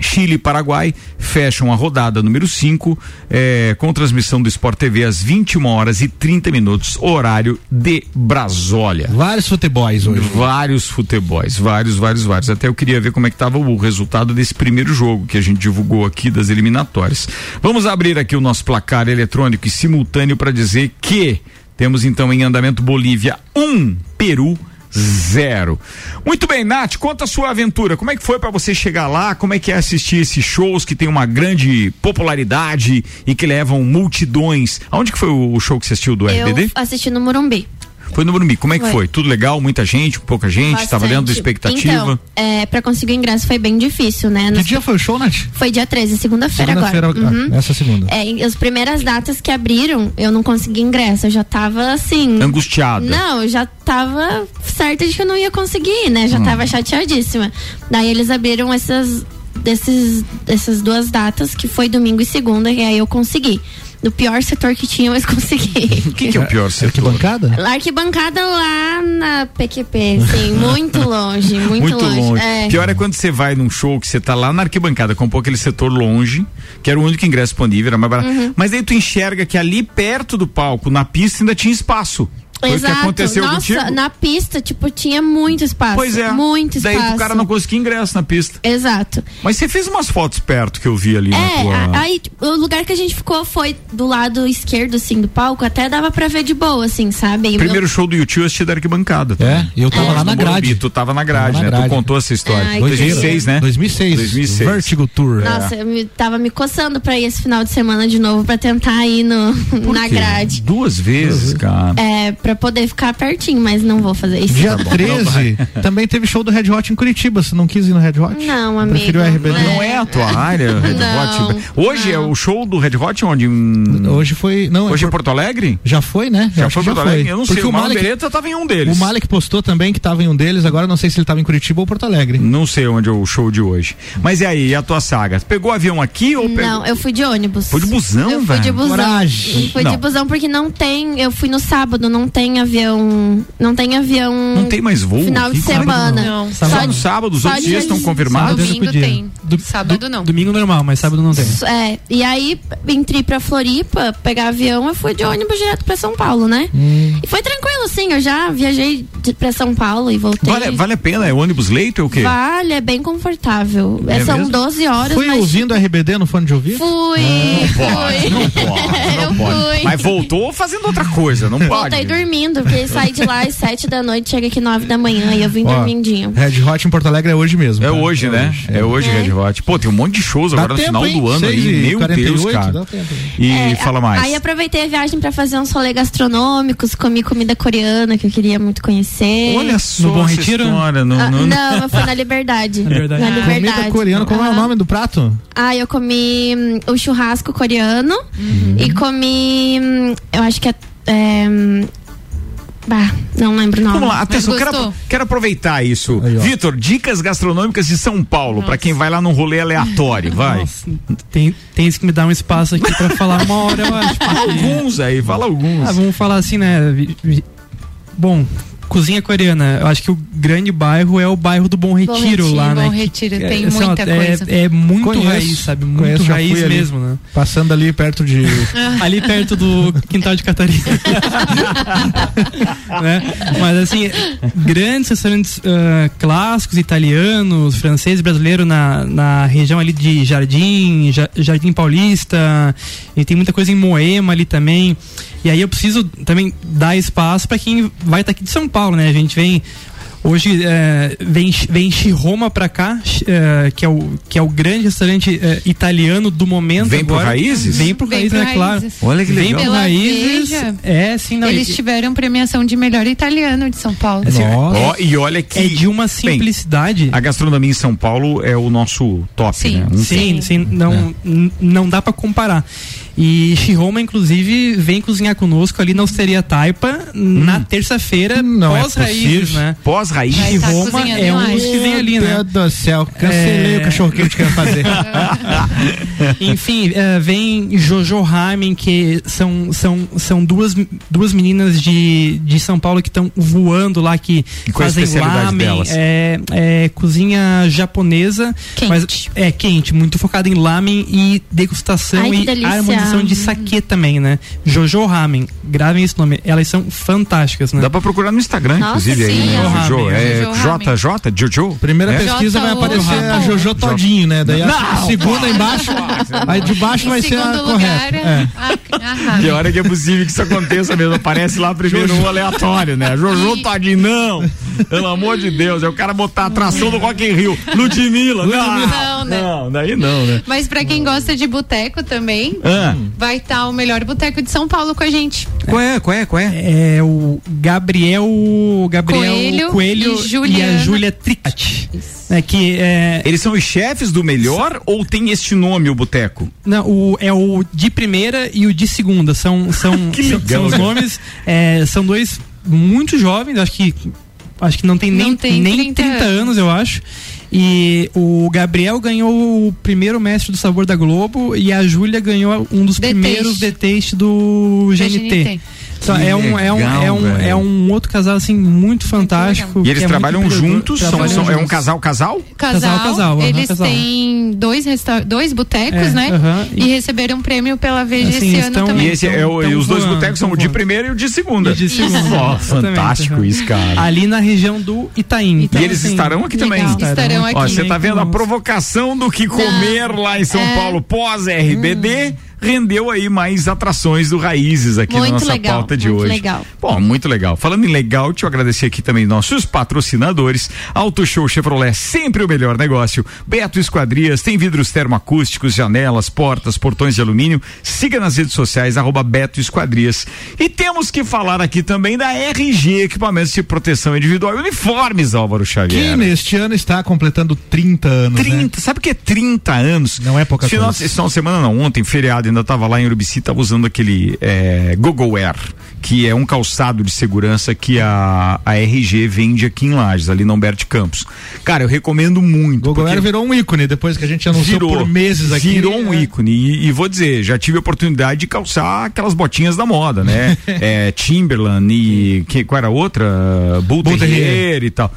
[0.00, 2.98] Chile e Paraguai fecham a rodada número 5
[3.30, 9.08] eh, com transmissão do Sport TV às 21 horas e 30 minutos, horário de Brasólia.
[9.12, 10.20] Vários futebols hoje.
[10.34, 12.50] Vários futebols, vários, vários, vários.
[12.50, 15.40] Até eu queria ver como é que estava o resultado desse primeiro jogo que a
[15.40, 17.28] gente divulgou aqui das eliminatórias.
[17.62, 21.40] Vamos abrir aqui o nosso placar eletrônico e simultâneo para dizer que
[21.76, 24.58] temos então em andamento Bolívia 1, um, Peru
[24.96, 25.78] zero.
[26.24, 27.96] Muito bem, Nath, conta a sua aventura.
[27.96, 29.34] Como é que foi para você chegar lá?
[29.34, 33.82] Como é que é assistir esses shows que tem uma grande popularidade e que levam
[33.82, 34.80] multidões?
[34.90, 36.70] Aonde que foi o show que você assistiu do Eu RBD?
[36.74, 37.68] assisti no Morumbi.
[38.12, 38.56] Foi no Morumbi.
[38.56, 38.92] Como é que Foi.
[38.92, 39.08] foi?
[39.08, 39.60] Tudo legal?
[39.60, 40.18] Muita gente?
[40.20, 40.82] Pouca gente?
[40.82, 41.92] Estava dentro da expectativa?
[41.92, 44.46] Então, é, pra conseguir o ingresso foi bem difícil, né?
[44.46, 45.34] Que Nas- dia foi o show, Nath?
[45.52, 47.26] Foi dia 13, segunda-feira Segunda-feira, agora.
[47.26, 47.48] Uhum.
[47.52, 48.06] ah, essa segunda.
[48.10, 51.26] É, as primeiras datas que abriram, eu não consegui ingresso.
[51.26, 52.40] Eu já tava assim.
[52.42, 53.04] Angustiada.
[53.04, 56.26] Não, eu já tava certa de que eu não ia conseguir, né?
[56.28, 56.44] Já Hum.
[56.44, 57.52] tava chateadíssima.
[57.90, 59.24] Daí eles abriram essas,
[59.56, 63.60] desses, essas duas datas, que foi domingo e segunda, e aí eu consegui.
[64.06, 66.04] No pior setor que tinha, mas consegui.
[66.06, 66.86] O que, que é o pior setor?
[66.86, 67.56] Arquibancada?
[67.58, 72.42] A arquibancada lá na PQP, sim, muito longe, muito, Muito longe.
[72.42, 72.68] É.
[72.68, 75.56] Pior é quando você vai num show que você tá lá na arquibancada, comprou aquele
[75.56, 76.46] setor longe,
[76.82, 78.28] que era o único ingresso disponível, era mais barato.
[78.28, 78.54] Uhum.
[78.54, 82.28] Mas aí tu enxerga que ali perto do palco, na pista, ainda tinha espaço.
[82.58, 83.00] Foi o que Exato.
[83.00, 83.90] aconteceu Nossa, contigo?
[83.92, 85.96] na pista, tipo, tinha muito espaço.
[85.96, 86.30] Pois é.
[86.32, 86.98] Muito espaço.
[86.98, 88.58] Daí o cara não conseguia ingresso na pista.
[88.62, 89.22] Exato.
[89.42, 91.98] Mas você fez umas fotos perto que eu vi ali na É, tua...
[92.00, 95.64] aí tipo, o lugar que a gente ficou foi do lado esquerdo, assim, do palco,
[95.64, 97.48] até dava pra ver de boa, assim, sabe?
[97.50, 99.36] E Primeiro eu- show do YouTube eu assisti da arquibancada.
[99.40, 100.50] É, eu tava Mas lá no na grade.
[100.68, 101.70] Morumbi, Tu tava na grade, Tava na né?
[101.70, 101.88] grade.
[101.90, 102.66] Tu contou essa história.
[102.68, 103.60] Ai, 2006, né?
[103.60, 104.16] 2006.
[104.16, 104.68] 2006.
[104.70, 105.42] Vertigo Tour.
[105.42, 108.56] Nossa, eu me, tava me coçando pra ir esse final de semana de novo pra
[108.58, 109.52] tentar ir no,
[109.92, 110.14] na quê?
[110.14, 110.62] grade.
[110.62, 111.94] Duas vezes, cara.
[112.00, 114.54] É, pra poder ficar pertinho, mas não vou fazer isso.
[114.54, 117.42] Dia Tá bom, 13, também teve show do Red Hot em Curitiba.
[117.42, 118.46] Você não quis ir no Red Hot?
[118.46, 118.96] Não, amigo.
[118.96, 119.58] Preferiu o RBD?
[119.64, 121.62] Não é a tua área, Red Não, Hot.
[121.74, 123.46] Hoje é o show do Red Hot onde?
[123.46, 124.06] Em...
[124.06, 124.68] Hoje foi.
[124.70, 125.76] Não, Hoje é em Porto Alegre?
[125.84, 126.52] Já foi, né?
[126.56, 127.28] Já foi Porto Alegre?
[127.28, 128.96] Eu não sei, Porque o o Malek, Malek tava em um deles.
[128.96, 131.40] o Malek postou também que tava em um deles, agora não sei se ele tava
[131.40, 132.38] em Curitiba ou Porto Alegre.
[132.38, 133.96] Não sei onde é o show de hoje.
[134.22, 135.40] Mas e aí, e a tua saga?
[135.40, 136.64] Pegou avião aqui ou pegou...
[136.64, 137.68] Não, eu fui de ônibus.
[137.70, 138.74] Foi de busão, Eu fui de velho?
[138.74, 138.88] busão.
[138.96, 139.70] Coragem.
[139.70, 139.90] Fui Não.
[139.90, 141.20] de busão porque não tem.
[141.20, 143.42] Eu fui no sábado, não tem avião.
[143.58, 144.30] Não tem avião.
[144.54, 146.22] Não tem mais voo Final de semana.
[146.22, 146.52] Não.
[146.52, 148.66] Só no sábado, os só outros dias estão confirmados?
[148.66, 149.00] Domingo podia.
[149.00, 149.32] tem.
[149.42, 150.22] Do- Sábado não.
[150.22, 151.46] Domingo normal, mas sábado não tem.
[151.66, 156.14] É, e aí entrei pra Floripa, pegar avião, eu fui de ônibus direto pra São
[156.14, 156.68] Paulo, né?
[156.74, 157.15] Hum.
[157.22, 160.52] E foi tranquilo, assim, eu já viajei de, pra São Paulo e voltei.
[160.52, 161.26] Vale, vale a pena?
[161.26, 162.22] É ônibus leito ou o quê?
[162.22, 164.02] Vale, é bem confortável.
[164.06, 164.52] É É, são mesmo?
[164.52, 166.78] 12 horas, Foi mas ouvindo RBD no fone de ouvido?
[166.78, 167.20] fui.
[167.74, 168.30] fui.
[168.30, 168.70] Não pode,
[169.16, 169.54] não eu pode.
[169.76, 169.82] fui.
[169.84, 171.68] Mas voltou fazendo outra coisa, não pode.
[171.96, 175.32] Voltei dormindo, porque saí de lá às 7 da noite, chega aqui 9 da manhã
[175.34, 176.32] e eu vim Ó, dormindinho.
[176.34, 177.84] Red Hot em Porto Alegre é hoje mesmo.
[177.84, 177.92] É tá?
[177.94, 178.54] hoje, né?
[178.68, 179.22] É hoje, É.
[179.22, 179.62] Red Hot.
[179.62, 181.20] Pô, tem um monte de shows Dá agora no tempo, final hein?
[181.20, 181.82] do ano Seis aí.
[181.88, 182.72] Meu 48, Deus, cara.
[182.72, 183.14] dá tempo.
[183.38, 184.22] E É, fala mais.
[184.22, 188.58] Aí aproveitei a viagem pra fazer uns rolê gastronômicos, comi comida coreana que eu queria
[188.58, 189.54] muito conhecer.
[189.56, 190.64] Olha só No Bom Retiro?
[190.64, 191.04] história.
[191.04, 192.82] No, Ah, no- não, eu fui na Liberdade.
[192.84, 193.22] Na Liberdade.
[193.22, 193.30] Na Ah.
[193.30, 193.62] Liberdade.
[193.76, 195.36] Comida coreana, como é o nome do prato?
[195.54, 198.76] Ah, eu comi hum, o churrasco coreano Uhum.
[198.78, 200.74] e comi, hum, eu acho que é,
[201.06, 201.86] é, hum,
[202.86, 203.92] Bah, não lembro não.
[203.94, 206.20] Vamos lá, atenção, quero, quero aproveitar isso.
[206.20, 210.64] Vitor, dicas gastronômicas de São Paulo, pra quem vai lá num rolê aleatório, vai.
[211.30, 214.14] Tem, tem que me dar um espaço aqui pra falar uma hora, eu acho.
[214.26, 215.88] Fala alguns aí, fala alguns.
[215.88, 216.78] Ah, vamos falar assim, né?
[218.16, 218.46] Bom,
[218.88, 222.54] cozinha coreana, eu acho que o grande bairro é o bairro do Bom Retiro, Retiro,
[222.54, 222.84] lá, né?
[222.84, 224.44] Bom que- Retiro, é, tem assim, ó, muita é- coisa.
[224.48, 225.84] É, muito Conheço, raiz, sabe?
[225.84, 227.16] Muito conheço, raiz ali, mesmo, né?
[227.34, 228.42] Passando ali perto de.
[229.00, 230.84] ali perto do quintal de Catarina.
[233.02, 233.22] né?
[233.60, 234.10] Mas assim,
[234.54, 241.72] grandes restaurantes ah, clássicos, italianos, franceses, brasileiros na, na região ali de Jardim, Ja- Jardim
[241.72, 242.74] Paulista,
[243.16, 244.96] e tem muita coisa em Moema ali também.
[245.46, 248.96] E aí eu preciso também dar espaço para quem vai estar aqui de São Paulo,
[248.96, 249.08] né?
[249.08, 249.62] A gente vem
[250.24, 254.82] Hoje é, vem, vem Roma pra cá, é, que, é o, que é o grande
[254.86, 256.86] restaurante é, italiano do momento.
[256.88, 257.28] Vem pro agora.
[257.28, 257.76] Raízes?
[257.76, 258.88] Vem pro Vem Raízes, pro é claro.
[259.02, 259.60] Olha que Vem legal.
[259.60, 260.50] pro Pela Raízes.
[260.50, 261.48] Veja, É, sim, não.
[261.48, 264.26] Eles e- tiveram premiação de melhor italiano de São Paulo.
[264.26, 265.60] Assim, Ó, e olha que.
[265.60, 267.08] É de uma simplicidade.
[267.12, 269.76] a gastronomia em São Paulo é o nosso top, Sim.
[269.76, 269.86] né?
[269.92, 272.64] Um Sim, sim, não, n- não dá pra comparar.
[273.16, 279.40] E Shiroma, inclusive, vem cozinhar conosco ali na Osteria Taipa na terça-feira, Não é pós-raízes,
[279.40, 279.60] possível.
[279.60, 279.76] né?
[279.82, 280.36] Pós-raiz.
[280.36, 280.58] Vai
[280.90, 282.34] tá é um dos que vem ali, né?
[282.34, 283.78] Meu Deus do céu, cancelei É.
[283.78, 284.84] o cachorro quente que eu ia fazer.
[286.40, 290.74] Enfim, eh, vem Jojo Ramen, que são, são, são duas,
[291.10, 295.04] duas meninas de, de São Paulo que estão voando lá, que E é fazem
[295.56, 295.88] delas?
[295.92, 298.88] É, é cozinha japonesa, Quente.
[298.88, 302.82] mas é quente, muito focada em lamen e degustação Ai, e delícia.
[303.06, 304.38] Harmonização de saquê também, né?
[304.64, 307.80] Jojo Ramen, gravem esse nome, elas são fantásticas, né?
[307.80, 309.62] Dá pra procurar no Instagram, Nossa, inclusive, aí, sim, né?
[309.62, 310.04] Jojo Jojo.
[310.04, 310.14] Ramen.
[310.16, 311.32] É Jojo JJ?
[311.36, 311.76] Jojo?
[311.80, 312.18] Primeira É?
[312.18, 313.58] pesquisa vai aparecer a J.O.
[313.58, 314.44] Jojo todinho, né?
[314.44, 315.90] Daí a Não, segunda embaixo,
[316.46, 318.16] aí de baixo vai ser a correta.
[318.16, 318.48] É.
[318.56, 319.38] a, a.
[319.38, 321.14] Que hora que é possível que isso aconteça mesmo?
[321.14, 323.16] Aparece lá primeiro um aleatório, né?
[323.16, 324.50] Jojo Todinho, não!
[324.90, 327.58] Pelo amor de Deus, é o cara botar a atração do Rock in Rio.
[327.74, 328.86] Ludmilla, não!
[328.86, 329.40] Não, né?
[329.42, 330.42] Não, daí não, né?
[330.46, 334.66] Mas pra quem gosta de boteco também, Ah, vai estar o melhor boteco de São
[334.68, 335.48] Paulo com a gente.
[335.68, 336.96] qual é, qual é, qual é?
[336.96, 338.26] É o Gabriel
[338.90, 341.90] Gabriel Coelho Coelho, e e, a Júlia Tricati.
[342.28, 346.50] É que é, Eles são os chefes do melhor ou tem este nome, o boteco?
[346.64, 349.34] Não, o, é o de primeira e o de segunda.
[349.34, 350.82] São, são, Que são, legal, são os cara.
[350.82, 351.20] nomes.
[351.46, 353.94] é, são dois muito jovens, acho que.
[354.58, 357.02] Acho que não tem nem, Não tem nem 30 30, anos, eu acho.
[357.52, 362.66] E o Gabriel ganhou o primeiro mestre do sabor da Globo e a Júlia ganhou
[362.72, 363.72] um dos The primeiros Taste.
[363.72, 365.28] The Taste do GNT.
[365.28, 365.60] GNT.
[366.02, 367.48] Então, é, um, é, um, é, um, velho.
[367.48, 369.82] é um outro casal assim muito fantástico.
[369.84, 371.00] E eles é trabalham juntos?
[371.00, 371.70] São, Trabalham são- é um juntos.
[371.70, 372.40] casal, casal?
[372.56, 376.28] Casal, Casal, eles têm dois, resta dois botecos, É, né?
[376.32, 376.84] aham, e...
[376.84, 379.06] e- receberam um prêmio pela Veja Assim, esse ano estão- também.
[379.06, 381.28] E, esse é o, e os dois botecos são o de primeira e o de
[381.28, 381.70] segunda.
[381.70, 382.64] E de segunda, exatamente,
[382.96, 384.00] fantástico isso, cara.
[384.00, 385.60] Ali na região do Itaim.
[385.60, 386.82] E Então, eles assim, estarão aqui também.
[386.86, 386.96] legal.
[387.10, 387.56] Estarão aqui.
[387.56, 390.74] Ó, você tá vendo a provocação do que comer lá em São É.
[390.76, 396.08] Paulo pós-RBD rendeu aí mais atrações do Raízes aqui Muito na nossa legal, pauta de
[396.08, 396.32] muito hoje.
[396.32, 396.66] legal.
[396.80, 397.56] Bom, muito legal.
[397.56, 399.64] Falando em legal, deixa eu agradecer aqui também nossos
[400.00, 400.70] patrocinadores.
[400.94, 403.24] Auto Show Chevrolet, sempre o melhor negócio.
[403.46, 407.60] Beto Esquadrias, tem vidros termoacústicos, janelas, portas, portões de alumínio.
[407.82, 410.26] Siga nas redes sociais, arroba Beto Esquadrias.
[410.58, 415.64] E temos que falar aqui também da RG, equipamentos de proteção individual e uniformes, Álvaro
[415.64, 416.16] Que Xavier.
[416.16, 418.40] neste ano está completando 30 anos.
[418.40, 418.70] 30, Né?
[418.78, 420.18] sabe o que é 30 anos?
[420.20, 421.04] Não é pouca Final, coisa.
[421.04, 424.36] esse final de semana não, ontem, feriado, ainda tava lá em Urubici, tava usando aquele
[424.40, 425.56] é, Google Wear,
[426.02, 430.44] que é um calçado de segurança que a, a RG vende aqui em Lages, ali
[430.44, 431.24] na Humberto Campos.
[431.64, 432.82] Cara, eu recomendo muito.
[432.84, 435.70] Google Air virou um ícone depois que a gente anunciou virou, por meses aqui.
[435.74, 436.22] Virou um É.
[436.22, 436.50] ícone.
[436.50, 440.56] E, e vou dizer, já tive a oportunidade de calçar aquelas botinhas da moda, né?
[440.66, 443.24] é, Timberland e que, qual era a outra?
[443.84, 444.84] Bull Bull Terrier.
[444.84, 445.12] e tal.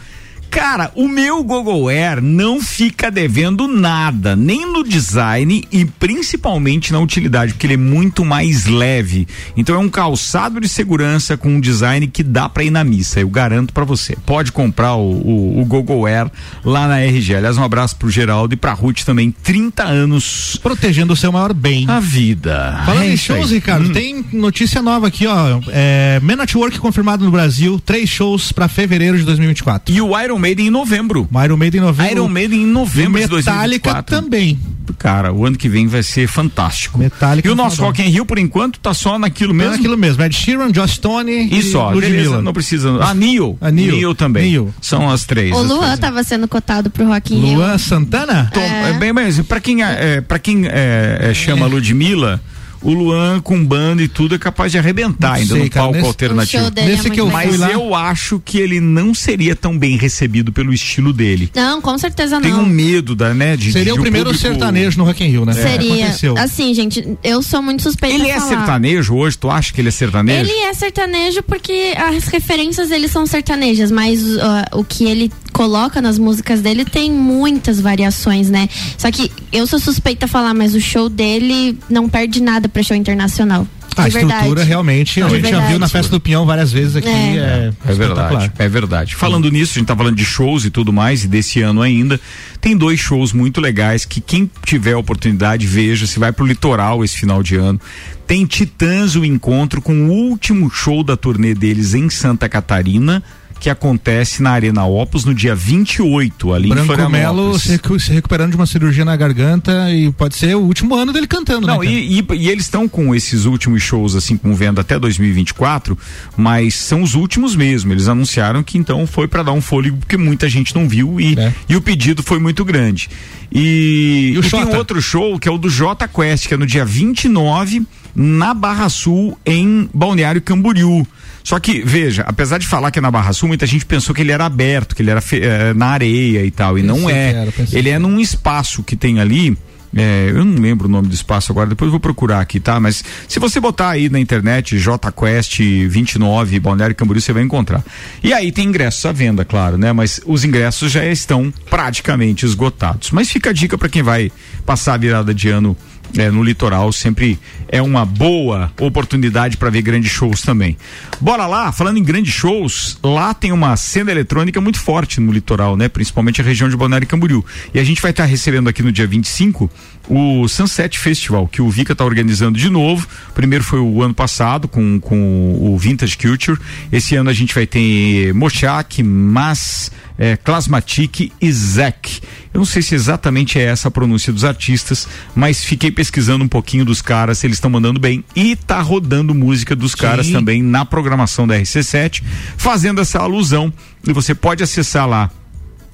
[0.49, 6.99] Cara, o meu Google Air não fica devendo nada, nem no design e principalmente na
[6.99, 9.27] utilidade, porque ele é muito mais leve.
[9.55, 13.19] Então é um calçado de segurança com um design que dá pra ir na missa,
[13.19, 14.17] eu garanto pra você.
[14.25, 16.31] Pode comprar o, o, o Google Air
[16.63, 17.35] lá na RG.
[17.35, 21.53] Aliás, um abraço pro Geraldo e pra Ruth também, 30 anos Protegendo o seu maior
[21.53, 21.85] bem.
[21.89, 22.81] a vida.
[22.85, 25.59] Falando É em shows, Ricardo, tem notícia nova aqui, ó.
[25.69, 29.93] É, at Work confirmado no Brasil, três shows pra fevereiro de 2024.
[29.93, 31.27] E o Iron Maiden em novembro.
[31.43, 32.11] Iron Maiden em novembro.
[32.13, 34.15] Iron Maiden em novembro e de Metallica 2024.
[34.15, 34.59] também.
[34.97, 36.97] Cara, o ano que vem vai ser fantástico.
[36.97, 39.51] Metallica E o no nosso Rock in Rio, por enquanto, tá só naquilo.
[39.53, 39.75] É mesmo.
[39.75, 42.41] aquilo mesmo, Ed Sheeran, Josh Stone Isso, e ó, beleza, Ludmilla.
[42.41, 42.97] não precisa.
[43.01, 43.57] Ah, Neil.
[43.61, 44.15] A Neil.
[44.15, 44.49] também.
[44.49, 44.73] Neil.
[44.81, 45.55] São as três.
[45.55, 45.99] O as Luan três.
[45.99, 47.57] tava sendo cotado pro Rock in Rio.
[47.57, 48.49] Luan Santana?
[48.53, 48.93] Tom, é.
[48.93, 52.41] bem, mas pra quem, é, é, pra quem é, é, chama Ludmilla,
[52.81, 55.95] o Luan com banda e tudo é capaz de arrebentar ainda sei, no cara, palco
[55.97, 56.63] nesse- alternativo.
[56.63, 57.27] o é Nesse muito que eu.
[57.27, 61.51] Mas lá- eu acho que ele não seria tão bem recebido pelo estilo dele.
[61.55, 62.63] Não, com certeza Tem não.
[62.63, 65.27] um medo da, né, de Seria de o um primeiro público- sertanejo no Rock in
[65.27, 65.53] Rio, né?
[65.53, 66.05] Seria.
[66.05, 66.37] Aconteceu.
[66.37, 68.47] Assim, gente, eu sou muito suspeita Ele é falar.
[68.49, 69.37] sertanejo hoje?
[69.37, 70.49] Tu acha que ele é sertanejo?
[70.49, 74.39] Ele é sertanejo porque as referências dele são sertanejas, mas uh,
[74.73, 78.67] o que ele coloca nas músicas dele tem muitas variações, né?
[78.97, 82.83] Só que eu sou suspeita a falar, mas o show dele não perde nada pra
[82.83, 83.67] show internacional.
[83.97, 84.67] A de estrutura verdade.
[84.69, 85.71] realmente, a De gente já verdade.
[85.71, 87.09] viu na festa do Pinhão várias vezes aqui.
[87.09, 87.11] É.
[87.11, 89.15] É, É verdade, é verdade.
[89.15, 92.17] Falando nisso, a gente tá falando de shows e tudo mais, e desse ano ainda,
[92.61, 97.03] tem dois shows muito legais que quem tiver a oportunidade veja, se vai pro litoral
[97.03, 97.81] esse final de ano.
[98.25, 103.21] Tem Titãs o encontro com o último show da turnê deles em Santa Catarina,
[103.59, 107.61] que acontece na Arena Opus no dia 28, ali em Branco Melo Florianópolis.
[107.61, 111.11] se, recu- se recuperando de uma cirurgia na garganta e pode ser o último ano
[111.11, 111.85] dele cantando, Não, né?
[111.91, 115.97] e, e- e eles estão com esses últimos shows, assim, com venda até 2024,
[116.37, 117.91] mas são os últimos mesmo.
[117.91, 121.35] Eles anunciaram que então foi para dar um fôlego, porque muita gente não viu e,
[121.67, 123.09] e o pedido foi muito grande.
[123.51, 126.57] E, E o e tem outro show que é o do Jota Quest, que é
[126.57, 127.81] no dia 29,
[128.15, 131.05] na Barra Sul, em Balneário Camboriú.
[131.43, 134.21] Só que, veja, apesar de falar que é na Barra Sul, muita gente pensou que
[134.21, 136.77] ele era aberto, que ele era eh, na areia e tal.
[136.77, 137.31] E não Pensei é.
[137.31, 139.57] que era, pensei ele é num espaço que tem ali.
[139.95, 142.79] é, eu não lembro o nome do espaço agora, depois vou procurar aqui, tá?
[142.79, 147.83] Mas se você botar aí na internet JQuest 29 Balneário Camboriú, você vai encontrar.
[148.23, 149.91] E aí tem ingressos à venda, claro, né?
[149.91, 153.09] Mas os ingressos já estão praticamente esgotados.
[153.11, 154.31] Mas fica a dica para quem vai
[154.65, 155.75] passar a virada de ano
[156.17, 160.77] é, no litoral, sempre é uma boa oportunidade para ver grandes shows também.
[161.21, 165.77] Bora lá, falando em grandes shows, lá tem uma cena eletrônica muito forte no litoral,
[165.77, 165.87] né?
[165.87, 167.45] Principalmente a região de Balneário Camboriú.
[167.73, 169.69] E a gente vai estar recebendo aqui no dia 25
[170.09, 173.07] o Sunset Festival, que o Vika está organizando de novo.
[173.35, 176.59] Primeiro foi o ano passado com, com o Vintage Culture.
[176.91, 182.19] Esse ano a gente vai ter Mochak, Mas, é, Klasmatic e Zek.
[182.53, 186.47] Eu não sei se exatamente é essa a pronúncia dos artistas, mas fiquei pesquisando um
[186.47, 190.83] pouquinho dos caras, eles estão mandando bem e tá rodando música dos caras também na
[190.83, 192.21] programação da RC7,
[192.57, 193.71] fazendo essa alusão.
[194.05, 195.31] E você pode acessar lá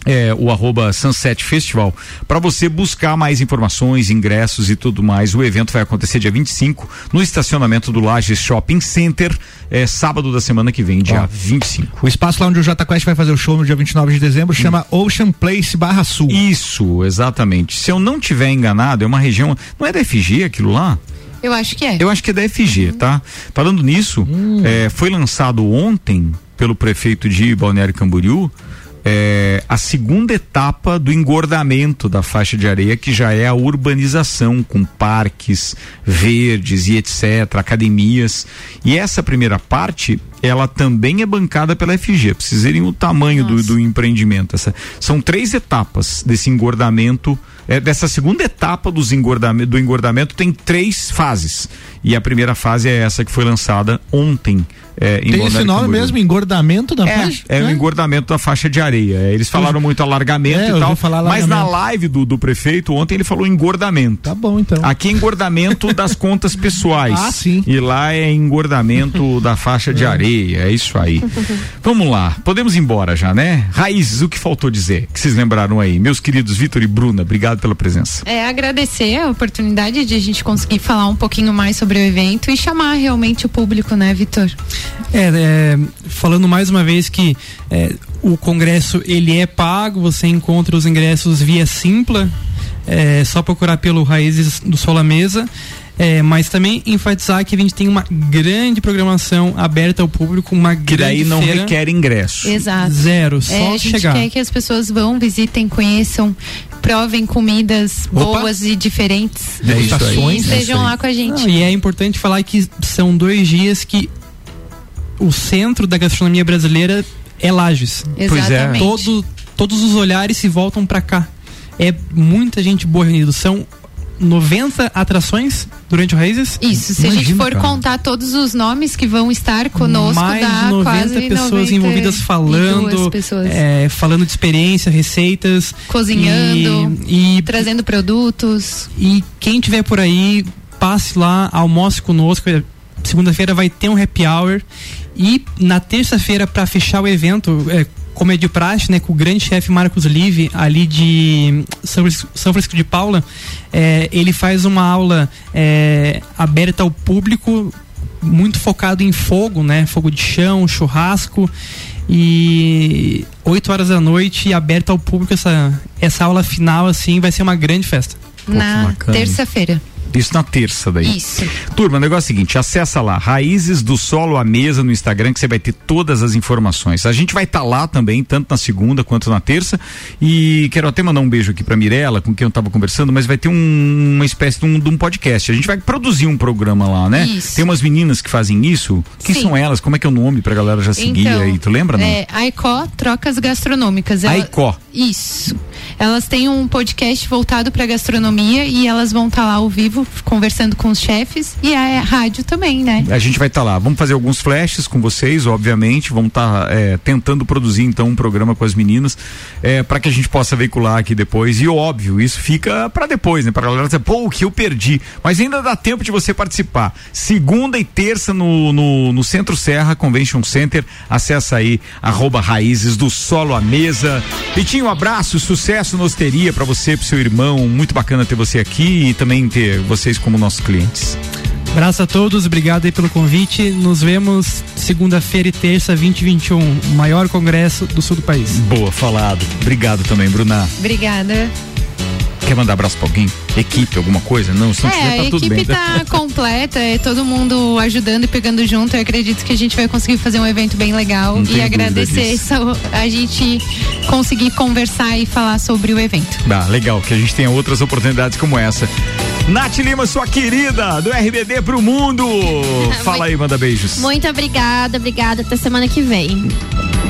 [0.05, 1.93] é, o arroba Sunset Festival
[2.27, 5.33] para você buscar mais informações, ingressos e tudo mais.
[5.33, 9.35] O evento vai acontecer dia 25 no estacionamento do Lages Shopping Center,
[9.69, 12.05] é, sábado da semana que vem, dia 25.
[12.05, 14.19] O espaço lá onde o Jota Quest vai fazer o show no dia 29 de
[14.19, 16.29] dezembro chama Ocean Place Barra Sul.
[16.29, 17.77] Isso, exatamente.
[17.77, 19.55] Se eu não tiver enganado, é uma região.
[19.79, 20.97] Não é da FG aquilo lá?
[21.41, 21.97] Eu acho que é.
[21.99, 23.21] Eu acho que é da FG, tá?
[23.53, 24.27] Falando nisso,
[24.63, 28.51] é, foi lançado ontem pelo prefeito de Balneário Camboriú
[29.07, 34.63] é, a segunda etapa do engordamento da faixa de areia, que já é a urbanização,
[34.63, 38.47] com parques verdes e etc., academias.
[38.83, 43.43] E essa primeira parte, ela também é bancada pela FG, pra vocês verem o tamanho
[43.43, 44.55] do, do empreendimento.
[44.55, 47.37] Essa, são três etapas desse engordamento.
[47.67, 51.67] É, dessa segunda etapa dos engordamento, do engordamento tem três fases.
[52.03, 54.63] E a primeira fase é essa que foi lançada ontem.
[55.01, 57.43] É, em Tem esse nome mesmo, engordamento da É, faixa?
[57.49, 59.17] é o engordamento da faixa de areia.
[59.17, 60.95] É, Eles falaram muito alargamento É, e tal.
[60.95, 61.71] falar mas na alargamento.
[61.71, 64.21] live do, do prefeito, ontem ele falou engordamento.
[64.29, 64.77] Tá bom, então.
[64.85, 67.19] Aqui é engordamento das contas pessoais.
[67.25, 67.63] Ah, sim.
[67.65, 70.34] E lá é engordamento da faixa de areia.
[70.55, 71.23] É isso aí.
[71.81, 72.35] Vamos lá.
[72.43, 73.67] Podemos ir embora já, né?
[73.71, 75.07] Raízes, o que faltou dizer?
[75.13, 75.99] Que vocês lembraram aí?
[75.99, 78.23] Meus queridos Vitor e Bruna, obrigado pela presença.
[78.25, 82.51] É agradecer a oportunidade de a gente conseguir falar um pouquinho mais sobre o evento
[82.51, 84.49] e chamar realmente o público, né, Vitor?
[85.13, 87.37] É, é, falando mais uma vez que
[87.69, 92.29] é, o congresso ele é pago, você encontra os ingressos via Simpla,
[92.87, 95.47] é só procurar pelo Raízes do Sol à Mesa.
[95.97, 100.75] É, mas também enfatizar que a gente tem uma grande programação aberta ao público, uma
[100.75, 101.61] Que grande daí não feira.
[101.61, 102.49] requer ingresso.
[102.49, 102.91] Exato.
[102.91, 104.13] Zero, É, só a gente chegar.
[104.13, 106.35] quer que as pessoas vão, visitem, conheçam,
[106.81, 108.25] provem comidas Opa.
[108.39, 109.61] boas e diferentes.
[109.65, 110.17] É isso aí.
[110.17, 110.85] E É isso estejam aí.
[110.85, 111.41] lá com a gente.
[111.43, 114.09] Não, e é importante falar que são dois dias que
[115.17, 117.05] o centro da gastronomia brasileira
[117.39, 118.03] é Lages.
[118.27, 118.73] Pois é.
[118.73, 119.23] Todo,
[119.55, 121.25] todos os olhares se voltam para cá.
[121.79, 123.31] É muita gente boa reunida.
[123.31, 123.65] São
[124.19, 126.57] 90 atrações durante o Raízes?
[126.61, 130.63] Isso, se a gente for contar todos os nomes que vão estar conosco, mais dá
[130.63, 133.47] de 90 quase pessoas 92 envolvidas falando, pessoas.
[133.49, 138.89] é, falando de experiência, receitas, Cozinhando, e, e trazendo produtos.
[138.97, 140.45] E quem tiver por aí,
[140.79, 142.49] passe lá, almoce conosco.
[143.03, 144.61] Segunda-feira vai ter um happy hour.
[145.15, 147.85] E na terça-feira, para fechar o evento, é,
[148.15, 152.29] como é de praxe, né, com o grande chefe Marcos Live, ali de São Francisco,
[152.33, 153.23] São Francisco de Paula,
[153.71, 157.71] é, ele faz uma aula é, aberta ao público,
[158.23, 161.47] muito focado em fogo, né, fogo de chão, churrasco
[162.09, 167.43] e 8 horas da noite aberta ao público essa essa aula final assim vai ser
[167.43, 168.15] uma grande festa.
[168.47, 169.81] Na terça-feira.
[170.15, 171.17] Isso na terça daí.
[171.17, 171.43] Isso.
[171.75, 175.33] Turma, o negócio é o seguinte, acessa lá, Raízes do Solo à Mesa no Instagram,
[175.33, 177.05] que você vai ter todas as informações.
[177.05, 179.79] A gente vai estar lá também, tanto na segunda quanto na terça.
[180.21, 183.25] E quero até mandar um beijo aqui pra Mirella, com quem eu tava conversando, mas
[183.25, 185.51] vai ter um- uma espécie de um, de um podcast.
[185.51, 187.25] A gente vai produzir um programa lá, né?
[187.25, 187.55] Isso.
[187.55, 189.03] Tem umas meninas que fazem isso.
[189.23, 189.41] Quem Sim.
[189.41, 189.79] são elas?
[189.79, 191.57] Como é que é o nome pra galera já seguir Então, aí?
[191.59, 192.05] Tu lembra, não?
[192.05, 194.23] É, Aicó Trocas Gastronômicas.
[194.23, 194.77] Ela- Aicó.
[194.93, 195.55] Isso.
[195.97, 200.75] Elas têm um podcast voltado para gastronomia e elas vão estar lá ao vivo conversando
[200.75, 203.05] com os chefes e a rádio também, né?
[203.09, 203.79] A gente vai estar lá.
[203.79, 206.11] Vamos fazer alguns flashes com vocês, obviamente.
[206.11, 206.67] Vamos estar
[207.03, 209.17] tentando produzir então um programa com as meninas
[209.87, 211.61] para que a gente possa veicular aqui depois.
[211.61, 213.51] E óbvio, isso fica para depois, né?
[213.51, 215.01] Para galera dizer, pô, o que eu perdi.
[215.23, 216.93] Mas ainda dá tempo de você participar.
[217.13, 220.83] Segunda e terça no, no, no Centro Serra Convention Center.
[221.09, 224.23] Acessa aí, arroba Raízes do Solo à Mesa.
[224.53, 227.67] Pitinho, um abraço, sucesso na hosteria para você, pro seu irmão.
[227.67, 231.17] Muito bacana ter você aqui e também ter vocês como nossos clientes.
[231.71, 233.69] Abraço a todos, obrigado aí pelo convite.
[233.69, 238.59] Nos vemos segunda-feira e terça, 2021, o maior congresso do sul do país.
[238.59, 239.45] Boa, falado.
[239.61, 240.67] Obrigado também, Bruna.
[240.79, 241.49] Obrigada.
[242.41, 243.25] Quer mandar abraço pra alguém?
[243.57, 244.53] Equipe, alguma coisa?
[244.53, 245.65] Não, se não tiver, É, tá a tudo equipe bem.
[245.65, 248.95] tá completa, é todo mundo ajudando e pegando junto.
[248.95, 252.31] Eu acredito que a gente vai conseguir fazer um evento bem legal Não e agradecer
[252.31, 252.53] disso.
[252.91, 253.59] a gente
[254.07, 256.37] conseguir conversar e falar sobre o evento.
[256.49, 258.87] Ah, legal, que a gente tenha outras oportunidades como essa.
[259.47, 262.25] Nath Lima, sua querida, do RBD pro mundo.
[263.03, 263.97] Fala aí, manda beijos.
[263.97, 265.41] Muito obrigada, obrigada.
[265.41, 266.47] Até semana que vem.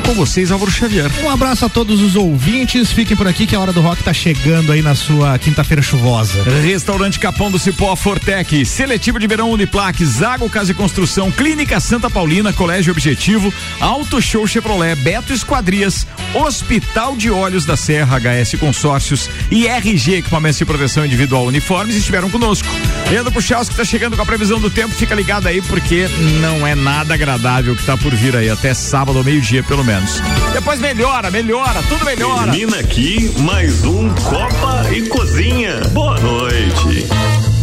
[0.05, 1.09] Com vocês, Álvaro Xavier.
[1.23, 2.91] Um abraço a todos os ouvintes.
[2.91, 6.43] Fiquem por aqui que a hora do rock tá chegando aí na sua quinta-feira chuvosa.
[6.61, 12.09] Restaurante Capão do Cipó Fortec, Seletivo de Verão Uniplaque, Zago Casa e Construção, Clínica Santa
[12.09, 19.29] Paulina, Colégio Objetivo, Auto Show Chevrolet, Beto Esquadrias, Hospital de Olhos da Serra, HS Consórcios
[19.49, 22.67] e RG Equipamentos de Proteção Individual Uniformes estiveram conosco.
[23.09, 26.07] Leandro Puchalski está chegando com a previsão do tempo, fica ligado aí porque
[26.41, 30.21] não é nada agradável que tá por vir aí até sábado ao meio-dia pelo menos.
[30.53, 32.51] Depois melhora, melhora, tudo melhora.
[32.51, 35.81] Termina aqui mais um Copa e Cozinha.
[35.93, 37.54] Boa noite.